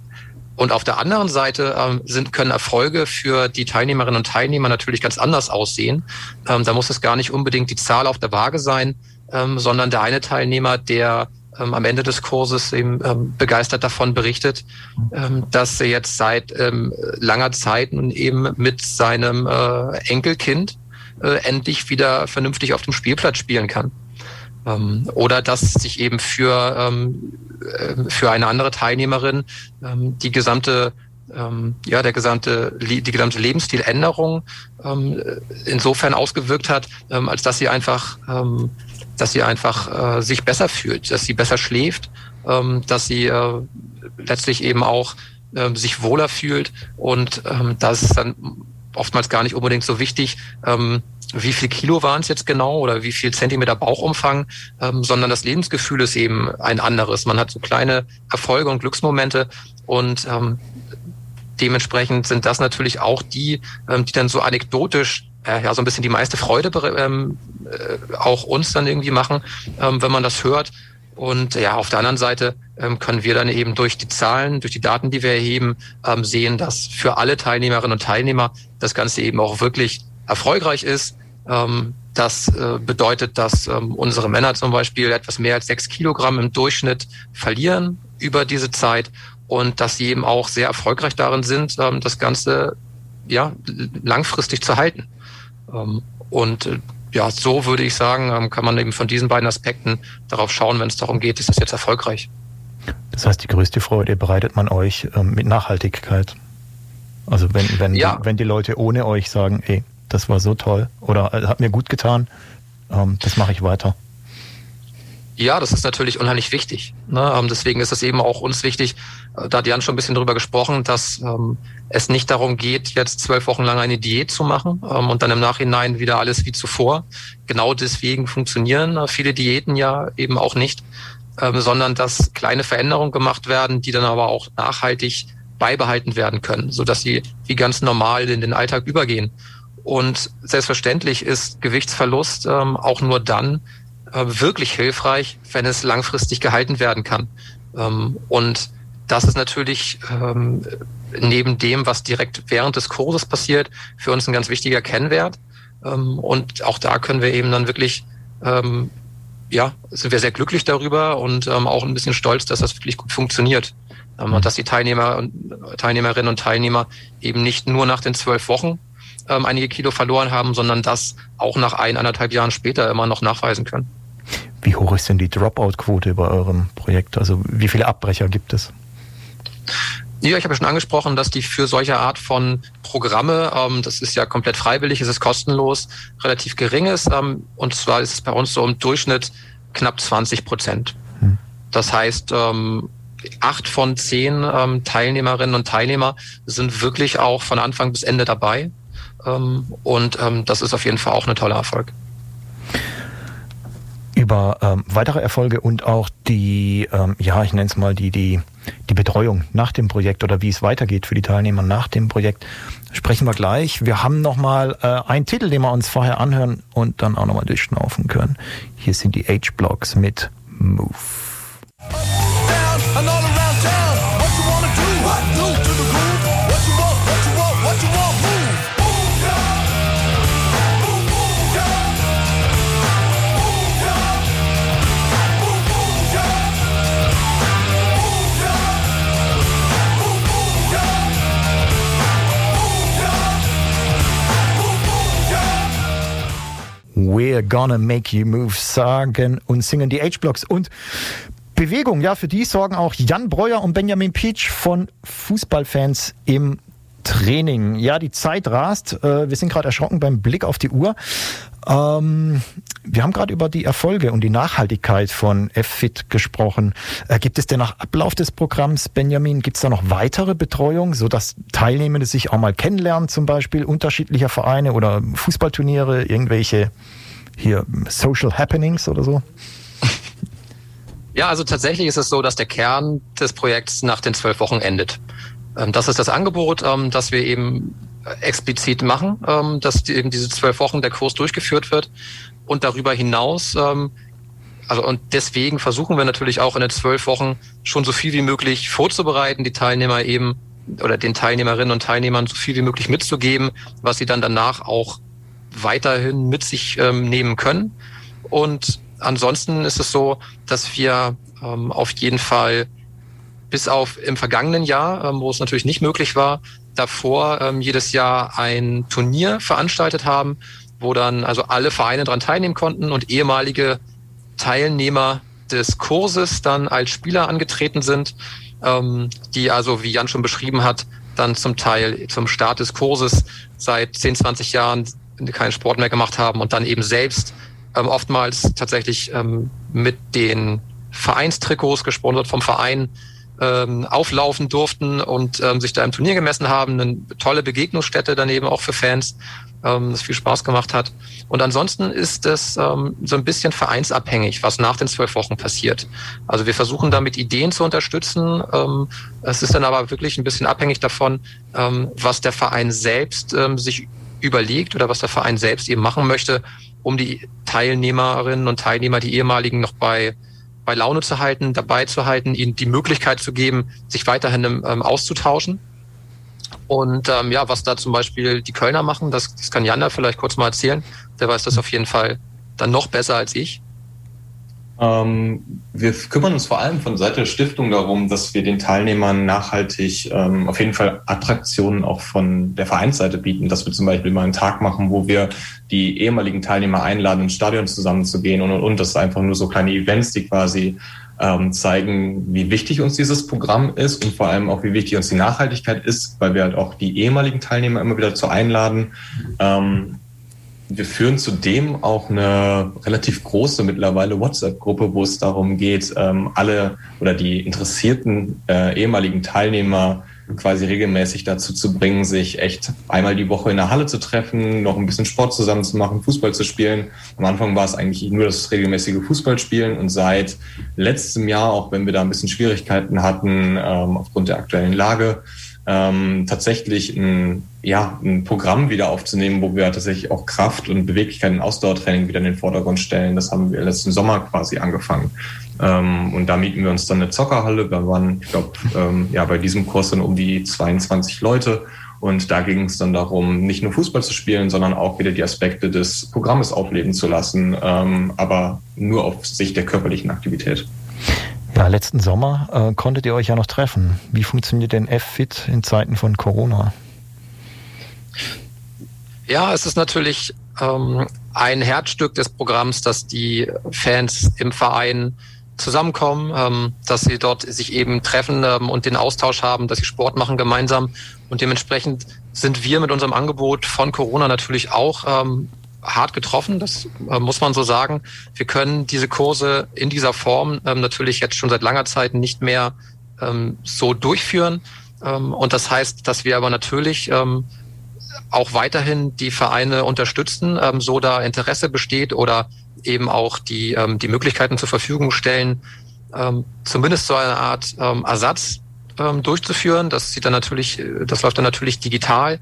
[0.59, 5.01] Und auf der anderen Seite ähm, sind, können Erfolge für die Teilnehmerinnen und Teilnehmer natürlich
[5.01, 6.03] ganz anders aussehen.
[6.49, 8.97] Ähm, da muss es gar nicht unbedingt die Zahl auf der Waage sein,
[9.33, 11.29] ähm, sondern der eine Teilnehmer, der
[11.61, 14.65] ähm, am Ende des Kurses eben ähm, begeistert davon berichtet,
[15.13, 20.77] ähm, dass er jetzt seit ähm, langer Zeit nun eben mit seinem äh, Enkelkind
[21.23, 23.93] äh, endlich wieder vernünftig auf dem Spielplatz spielen kann.
[24.67, 27.33] Ähm, oder dass sich eben für, ähm,
[27.63, 29.45] äh, für eine andere Teilnehmerin
[29.83, 30.93] ähm, die gesamte
[31.85, 34.45] ja, der gesamte, die gesamte Lebensstiländerung
[35.67, 38.17] insofern ausgewirkt hat, als dass sie einfach,
[39.19, 42.09] dass sie einfach äh, sich besser fühlt, dass sie besser schläft,
[42.87, 43.61] dass sie äh,
[44.17, 45.17] letztlich eben auch
[45.75, 48.35] sich wohler fühlt und ähm, das ist dann
[48.99, 50.37] oftmals gar nicht unbedingt so wichtig,
[50.67, 51.03] ähm,
[51.35, 54.47] wie viel Kilo waren es jetzt genau oder wie viel Zentimeter Bauchumfang,
[54.81, 57.27] ähm, sondern das Lebensgefühl ist eben ein anderes.
[57.27, 59.49] Man hat so kleine Erfolge und Glücksmomente
[59.87, 60.59] und ähm,
[61.61, 65.85] dementsprechend sind das natürlich auch die, ähm, die dann so anekdotisch äh, ja so ein
[65.85, 69.43] bisschen die meiste Freude ähm, äh, auch uns dann irgendwie machen,
[69.81, 70.73] ähm, wenn man das hört.
[71.19, 74.73] Und ja, auf der anderen Seite ähm, können wir dann eben durch die Zahlen, durch
[74.73, 79.23] die Daten, die wir erheben, ähm, sehen, dass für alle Teilnehmerinnen und Teilnehmer das Ganze
[79.23, 81.17] eben auch wirklich erfolgreich ist.
[81.49, 86.39] Ähm, das äh, bedeutet, dass ähm, unsere Männer zum Beispiel etwas mehr als sechs Kilogramm
[86.39, 89.11] im Durchschnitt verlieren über diese Zeit
[89.49, 92.77] und dass sie eben auch sehr erfolgreich darin sind, ähm, das Ganze
[93.27, 93.53] ja
[94.05, 95.09] langfristig zu halten.
[95.75, 96.79] Ähm, und äh,
[97.13, 99.99] ja, so würde ich sagen, ähm, kann man eben von diesen beiden Aspekten
[100.29, 102.29] darauf schauen, wenn es darum geht, ist das jetzt erfolgreich.
[103.11, 106.37] Das heißt, die größte Freude bereitet man euch ähm, mit Nachhaltigkeit.
[107.27, 108.17] Also wenn, wenn, ja.
[108.17, 111.61] die, wenn die Leute ohne euch sagen, ey, das war so toll oder äh, hat
[111.61, 112.29] mir gut getan,
[112.91, 113.95] ähm, das mache ich weiter.
[115.37, 116.95] Ja, das ist natürlich unheimlich wichtig.
[117.07, 117.33] Ne?
[117.49, 118.97] Deswegen ist es eben auch uns wichtig,
[119.49, 121.57] da hat Jan schon ein bisschen drüber gesprochen, dass ähm,
[121.89, 125.31] es nicht darum geht, jetzt zwölf Wochen lang eine Diät zu machen ähm, und dann
[125.31, 127.05] im Nachhinein wieder alles wie zuvor.
[127.47, 130.83] Genau deswegen funktionieren äh, viele Diäten ja eben auch nicht,
[131.41, 135.27] ähm, sondern dass kleine Veränderungen gemacht werden, die dann aber auch nachhaltig
[135.59, 139.31] beibehalten werden können, so dass sie wie ganz normal in den Alltag übergehen.
[139.85, 143.61] Und selbstverständlich ist Gewichtsverlust ähm, auch nur dann,
[144.13, 147.29] äh, wirklich hilfreich, wenn es langfristig gehalten werden kann.
[147.77, 148.71] Ähm, und
[149.09, 150.65] das ist natürlich ähm,
[151.19, 155.39] neben dem, was direkt während des Kurses passiert, für uns ein ganz wichtiger Kennwert.
[155.85, 158.05] Ähm, und auch da können wir eben dann wirklich,
[158.45, 158.91] ähm,
[159.51, 162.97] ja, sind wir sehr glücklich darüber und ähm, auch ein bisschen stolz, dass das wirklich
[162.97, 163.75] gut funktioniert.
[164.19, 165.33] Ähm, und dass die Teilnehmer und
[165.79, 166.87] Teilnehmerinnen und Teilnehmer
[167.21, 168.79] eben nicht nur nach den zwölf Wochen
[169.29, 173.23] ähm, einige Kilo verloren haben, sondern das auch nach ein, anderthalb Jahren später immer noch
[173.23, 173.89] nachweisen können.
[174.61, 177.17] Wie hoch ist denn die Dropout-Quote bei eurem Projekt?
[177.17, 178.73] Also wie viele Abbrecher gibt es?
[180.21, 184.01] Ja, ich habe ja schon angesprochen, dass die für solche Art von Programme, ähm, das
[184.01, 185.89] ist ja komplett freiwillig, es ist kostenlos,
[186.25, 187.09] relativ gering ist.
[187.13, 189.31] Ähm, und zwar ist es bei uns so im Durchschnitt
[189.75, 190.97] knapp 20 Prozent.
[191.21, 191.39] Hm.
[191.71, 192.89] Das heißt, ähm,
[193.41, 196.17] acht von zehn ähm, Teilnehmerinnen und Teilnehmer
[196.47, 198.71] sind wirklich auch von Anfang bis Ende dabei.
[199.25, 201.93] Ähm, und ähm, das ist auf jeden Fall auch ein toller Erfolg
[204.29, 208.43] über ähm, weitere Erfolge und auch die, ähm, ja, ich nenne es mal die, die,
[208.91, 212.45] die Betreuung nach dem Projekt oder wie es weitergeht für die Teilnehmer nach dem Projekt
[212.93, 213.87] sprechen wir gleich.
[213.87, 217.47] Wir haben nochmal äh, einen Titel, den wir uns vorher anhören und dann auch nochmal
[217.47, 218.37] durchschnaufen können.
[218.77, 220.93] Hier sind die H-Blocks mit Move.
[247.49, 250.71] Gonna Make You Move sagen und singen die H-Blocks und
[251.55, 256.61] Bewegung, ja, für die sorgen auch Jan Breuer und Benjamin Peach von Fußballfans im
[257.03, 257.77] Training.
[257.77, 259.03] Ja, die Zeit rast.
[259.03, 260.95] Äh, wir sind gerade erschrocken beim Blick auf die Uhr.
[261.67, 262.43] Ähm,
[262.85, 266.75] wir haben gerade über die Erfolge und die Nachhaltigkeit von F-Fit gesprochen.
[267.09, 270.95] Äh, gibt es denn nach Ablauf des Programms, Benjamin, gibt es da noch weitere Betreuung,
[270.95, 276.71] sodass Teilnehmende sich auch mal kennenlernen, zum Beispiel unterschiedlicher Vereine oder Fußballturniere, irgendwelche
[277.39, 279.23] hier Social Happenings oder so?
[281.15, 284.61] Ja, also tatsächlich ist es so, dass der Kern des Projekts nach den zwölf Wochen
[284.61, 285.01] endet.
[285.57, 287.75] Ähm, das ist das Angebot, ähm, das wir eben
[288.21, 291.91] explizit machen, ähm, dass eben diese zwölf Wochen der Kurs durchgeführt wird.
[292.47, 297.85] Und darüber hinaus, also und deswegen versuchen wir natürlich auch in den zwölf Wochen schon
[297.85, 300.37] so viel wie möglich vorzubereiten, die Teilnehmer eben
[300.83, 303.51] oder den Teilnehmerinnen und Teilnehmern so viel wie möglich mitzugeben,
[303.83, 304.99] was sie dann danach auch
[305.51, 307.73] weiterhin mit sich nehmen können.
[308.31, 312.67] Und ansonsten ist es so, dass wir ähm, auf jeden Fall
[313.51, 316.41] bis auf im vergangenen Jahr, ähm, wo es natürlich nicht möglich war,
[316.75, 320.37] davor ähm, jedes Jahr ein Turnier veranstaltet haben,
[320.81, 323.81] wo dann also alle Vereine daran teilnehmen konnten und ehemalige
[324.37, 328.15] Teilnehmer des Kurses dann als Spieler angetreten sind,
[328.63, 330.87] ähm, die also, wie Jan schon beschrieben hat,
[331.17, 333.25] dann zum Teil zum Start des Kurses
[333.57, 334.85] seit 10, 20 Jahren
[335.27, 337.35] keinen Sport mehr gemacht haben und dann eben selbst
[337.77, 340.61] ähm, oftmals tatsächlich ähm, mit den
[340.91, 342.89] Vereinstrikots gesponsert vom Verein
[343.41, 346.81] ähm, auflaufen durften und ähm, sich da im Turnier gemessen haben.
[346.81, 349.17] Eine tolle Begegnungsstätte daneben auch für Fans,
[349.65, 350.93] ähm, das viel Spaß gemacht hat.
[351.29, 355.87] Und ansonsten ist es ähm, so ein bisschen vereinsabhängig, was nach den zwölf Wochen passiert.
[356.27, 358.43] Also wir versuchen damit Ideen zu unterstützen.
[358.53, 358.89] Ähm,
[359.23, 361.21] es ist dann aber wirklich ein bisschen abhängig davon,
[361.55, 363.89] ähm, was der Verein selbst ähm, sich
[364.21, 366.43] überlegt oder was der Verein selbst eben machen möchte
[366.83, 370.17] um die Teilnehmerinnen und Teilnehmer, die ehemaligen, noch bei,
[370.65, 374.83] bei Laune zu halten, dabei zu halten, ihnen die Möglichkeit zu geben, sich weiterhin ähm,
[374.83, 375.61] auszutauschen.
[376.67, 379.91] Und ähm, ja, was da zum Beispiel die Kölner machen, das, das kann Jan da
[379.91, 380.83] vielleicht kurz mal erzählen.
[381.21, 382.19] Der weiß das auf jeden Fall
[382.57, 383.61] dann noch besser als ich.
[384.81, 389.27] Ähm, wir kümmern uns vor allem von Seite der Stiftung darum, dass wir den Teilnehmern
[389.27, 394.13] nachhaltig ähm, auf jeden Fall Attraktionen auch von der Vereinsseite bieten, dass wir zum Beispiel
[394.13, 395.31] mal einen Tag machen, wo wir
[395.73, 398.79] die ehemaligen Teilnehmer einladen, ins Stadion zusammenzugehen und und und.
[398.79, 400.77] Das einfach nur so kleine Events, die quasi
[401.21, 405.09] ähm, zeigen, wie wichtig uns dieses Programm ist und vor allem auch, wie wichtig uns
[405.09, 408.93] die Nachhaltigkeit ist, weil wir halt auch die ehemaligen Teilnehmer immer wieder zu einladen.
[409.41, 409.97] Ähm,
[410.69, 416.77] wir führen zudem auch eine relativ große mittlerweile WhatsApp-Gruppe, wo es darum geht, ähm, alle
[417.01, 420.05] oder die interessierten äh, ehemaligen Teilnehmer
[420.37, 424.63] quasi regelmäßig dazu zu bringen, sich echt einmal die Woche in der Halle zu treffen,
[424.63, 426.89] noch ein bisschen Sport zusammen zu machen, Fußball zu spielen.
[427.17, 430.37] Am Anfang war es eigentlich nur das regelmäßige Fußballspielen und seit
[430.77, 435.23] letztem Jahr, auch wenn wir da ein bisschen Schwierigkeiten hatten ähm, aufgrund der aktuellen Lage,
[435.71, 441.31] ähm, tatsächlich ein, ja, ein Programm wieder aufzunehmen, wo wir tatsächlich auch Kraft und Beweglichkeit
[441.31, 443.15] und Ausdauertraining wieder in den Vordergrund stellen.
[443.15, 445.11] Das haben wir letzten Sommer quasi angefangen.
[445.61, 447.71] Ähm, und da mieten wir uns dann eine Zockerhalle.
[447.71, 451.67] Wir waren, ich glaube, ähm, ja, bei diesem Kurs dann um die 22 Leute.
[452.01, 455.23] Und da ging es dann darum, nicht nur Fußball zu spielen, sondern auch wieder die
[455.23, 460.67] Aspekte des Programmes aufleben zu lassen, ähm, aber nur auf Sicht der körperlichen Aktivität.
[461.59, 463.99] Ja, letzten Sommer äh, konntet ihr euch ja noch treffen.
[464.13, 466.73] Wie funktioniert denn F-Fit in Zeiten von Corona?
[469.27, 475.17] Ja, es ist natürlich ähm, ein Herzstück des Programms, dass die Fans im Verein
[475.57, 479.85] zusammenkommen, ähm, dass sie dort sich eben treffen ähm, und den Austausch haben, dass sie
[479.85, 480.95] Sport machen gemeinsam.
[481.29, 485.49] Und dementsprechend sind wir mit unserem Angebot von Corona natürlich auch ähm,
[485.95, 488.03] hart getroffen, das äh, muss man so sagen.
[488.35, 492.43] Wir können diese Kurse in dieser Form ähm, natürlich jetzt schon seit langer Zeit nicht
[492.43, 492.75] mehr
[493.21, 494.61] ähm, so durchführen.
[495.03, 497.45] Ähm, und das heißt, dass wir aber natürlich ähm,
[498.31, 502.49] auch weiterhin die Vereine unterstützen, ähm, so da Interesse besteht oder
[502.85, 505.63] eben auch die, ähm, die Möglichkeiten zur Verfügung stellen,
[506.65, 508.61] zumindest so eine Art Ersatz
[508.97, 509.91] durchzuführen.
[509.91, 512.41] Das sieht dann natürlich, das läuft dann natürlich digital,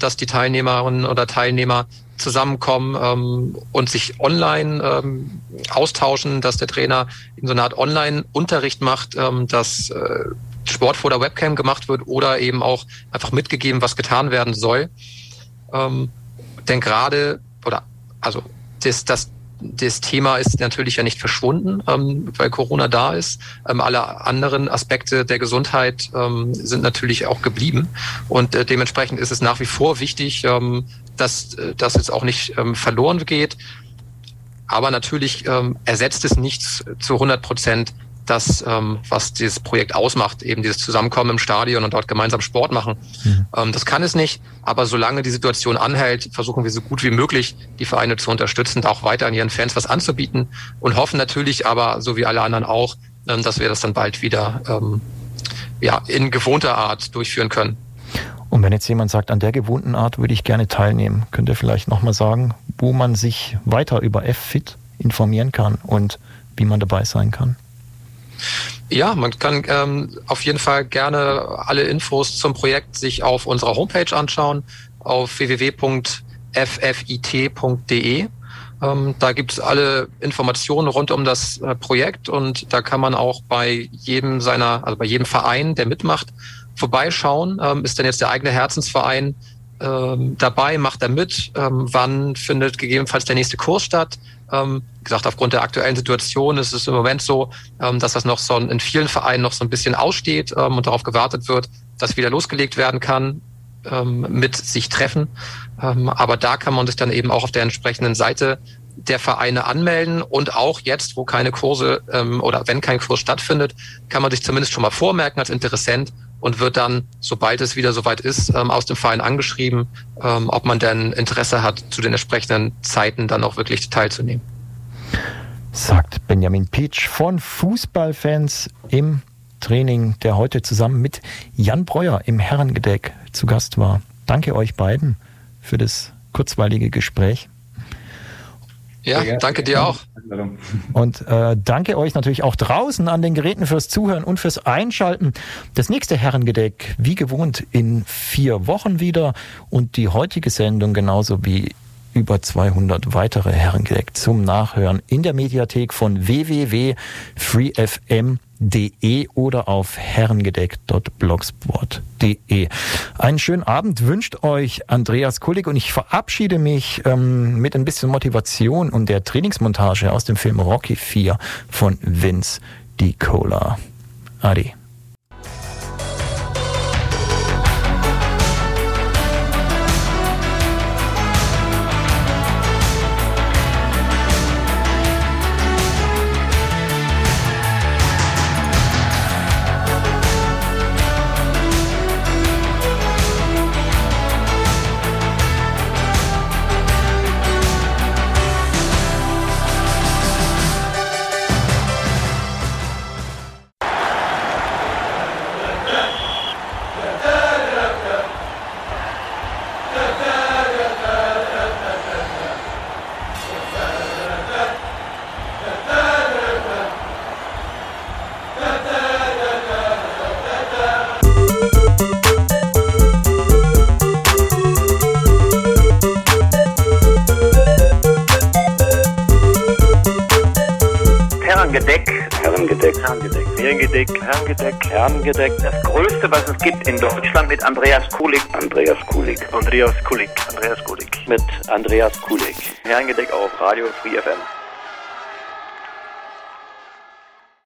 [0.00, 1.86] dass die Teilnehmerinnen oder Teilnehmer
[2.18, 5.40] zusammenkommen ähm, und sich online ähm,
[5.70, 7.06] austauschen, dass der Trainer
[7.36, 10.24] in so einer Art Online-Unterricht macht, ähm, dass äh,
[10.64, 14.90] Sport vor der Webcam gemacht wird oder eben auch einfach mitgegeben, was getan werden soll.
[15.72, 16.10] Ähm,
[16.68, 17.84] denn gerade, oder
[18.20, 18.42] also
[18.82, 23.40] das, das das Thema ist natürlich ja nicht verschwunden, ähm, weil Corona da ist.
[23.68, 27.88] Ähm, alle anderen Aspekte der Gesundheit ähm, sind natürlich auch geblieben.
[28.28, 30.84] Und äh, dementsprechend ist es nach wie vor wichtig, ähm,
[31.16, 33.56] dass äh, das jetzt auch nicht ähm, verloren geht.
[34.68, 36.62] Aber natürlich ähm, ersetzt es nicht
[37.00, 37.94] zu 100 Prozent
[38.30, 42.72] das, ähm, was dieses Projekt ausmacht, eben dieses Zusammenkommen im Stadion und dort gemeinsam Sport
[42.72, 42.96] machen.
[43.24, 43.46] Mhm.
[43.56, 47.10] Ähm, das kann es nicht, aber solange die Situation anhält, versuchen wir so gut wie
[47.10, 50.48] möglich die Vereine zu unterstützen, auch weiter an ihren Fans was anzubieten
[50.80, 54.22] und hoffen natürlich aber, so wie alle anderen auch, ähm, dass wir das dann bald
[54.22, 55.00] wieder ähm,
[55.80, 57.76] ja, in gewohnter Art durchführen können.
[58.50, 61.56] Und wenn jetzt jemand sagt, an der gewohnten Art würde ich gerne teilnehmen, könnt ihr
[61.56, 66.18] vielleicht nochmal sagen, wo man sich weiter über F-Fit informieren kann und
[66.56, 67.56] wie man dabei sein kann?
[68.88, 73.76] Ja, man kann ähm, auf jeden Fall gerne alle Infos zum Projekt sich auf unserer
[73.76, 74.64] Homepage anschauen,
[75.00, 76.18] auf www.ffit.de.
[78.80, 83.14] Ähm, da gibt es alle Informationen rund um das äh, Projekt und da kann man
[83.14, 86.28] auch bei jedem seiner, also bei jedem Verein, der mitmacht,
[86.76, 87.60] vorbeischauen.
[87.62, 89.34] Ähm, ist denn jetzt der eigene Herzensverein
[89.80, 90.78] ähm, dabei?
[90.78, 91.52] Macht er mit?
[91.54, 94.18] Ähm, wann findet gegebenenfalls der nächste Kurs statt?
[94.50, 97.50] Ähm, wie gesagt, aufgrund der aktuellen Situation ist es im Moment so,
[97.80, 100.86] ähm, dass das noch so in vielen Vereinen noch so ein bisschen aussteht ähm, und
[100.86, 101.68] darauf gewartet wird,
[101.98, 103.40] dass wieder losgelegt werden kann
[103.90, 105.28] ähm, mit sich treffen.
[105.80, 108.58] Ähm, aber da kann man sich dann eben auch auf der entsprechenden Seite
[108.96, 113.74] der Vereine anmelden und auch jetzt, wo keine Kurse ähm, oder wenn kein Kurs stattfindet,
[114.08, 117.92] kann man sich zumindest schon mal vormerken als Interessent und wird dann, sobald es wieder
[117.92, 119.86] soweit ist, ähm, aus dem Verein angeschrieben,
[120.22, 124.42] ähm, ob man denn Interesse hat, zu den entsprechenden Zeiten dann auch wirklich teilzunehmen.
[125.72, 129.22] Sagt Benjamin Pietsch von Fußballfans im
[129.60, 131.20] Training, der heute zusammen mit
[131.54, 134.02] Jan Breuer im Herrengedeck zu Gast war.
[134.26, 135.16] Danke euch beiden
[135.60, 137.48] für das kurzweilige Gespräch.
[139.08, 139.98] Ja, danke dir auch.
[140.92, 145.32] Und äh, danke euch natürlich auch draußen an den Geräten fürs Zuhören und fürs Einschalten.
[145.74, 149.34] Das nächste Herrengedeck, wie gewohnt, in vier Wochen wieder.
[149.70, 151.70] Und die heutige Sendung genauso wie
[152.14, 162.68] über 200 weitere Herrengedeck zum Nachhören in der Mediathek von www.freefm.de herrengedeck.de oder auf herrengedeck.blogspot.de.
[163.18, 168.08] Einen schönen Abend wünscht euch Andreas Kullig und ich verabschiede mich ähm, mit ein bisschen
[168.10, 171.38] Motivation und der Trainingsmontage aus dem Film Rocky 4
[171.68, 172.60] von Vince
[173.00, 173.14] D.
[173.18, 173.78] Cola.
[174.40, 174.74] Adi.
[235.28, 235.52] Herrengedeck.
[235.62, 238.42] Das größte, was es gibt in Deutschland mit Andreas Kulik.
[238.52, 239.52] Andreas Kulik.
[239.52, 240.30] Andreas Kulik.
[240.48, 241.28] Andreas Kulik.
[241.28, 242.56] Mit Andreas Kulik.
[242.84, 244.57] Herrengedeck auf Radio Free FM.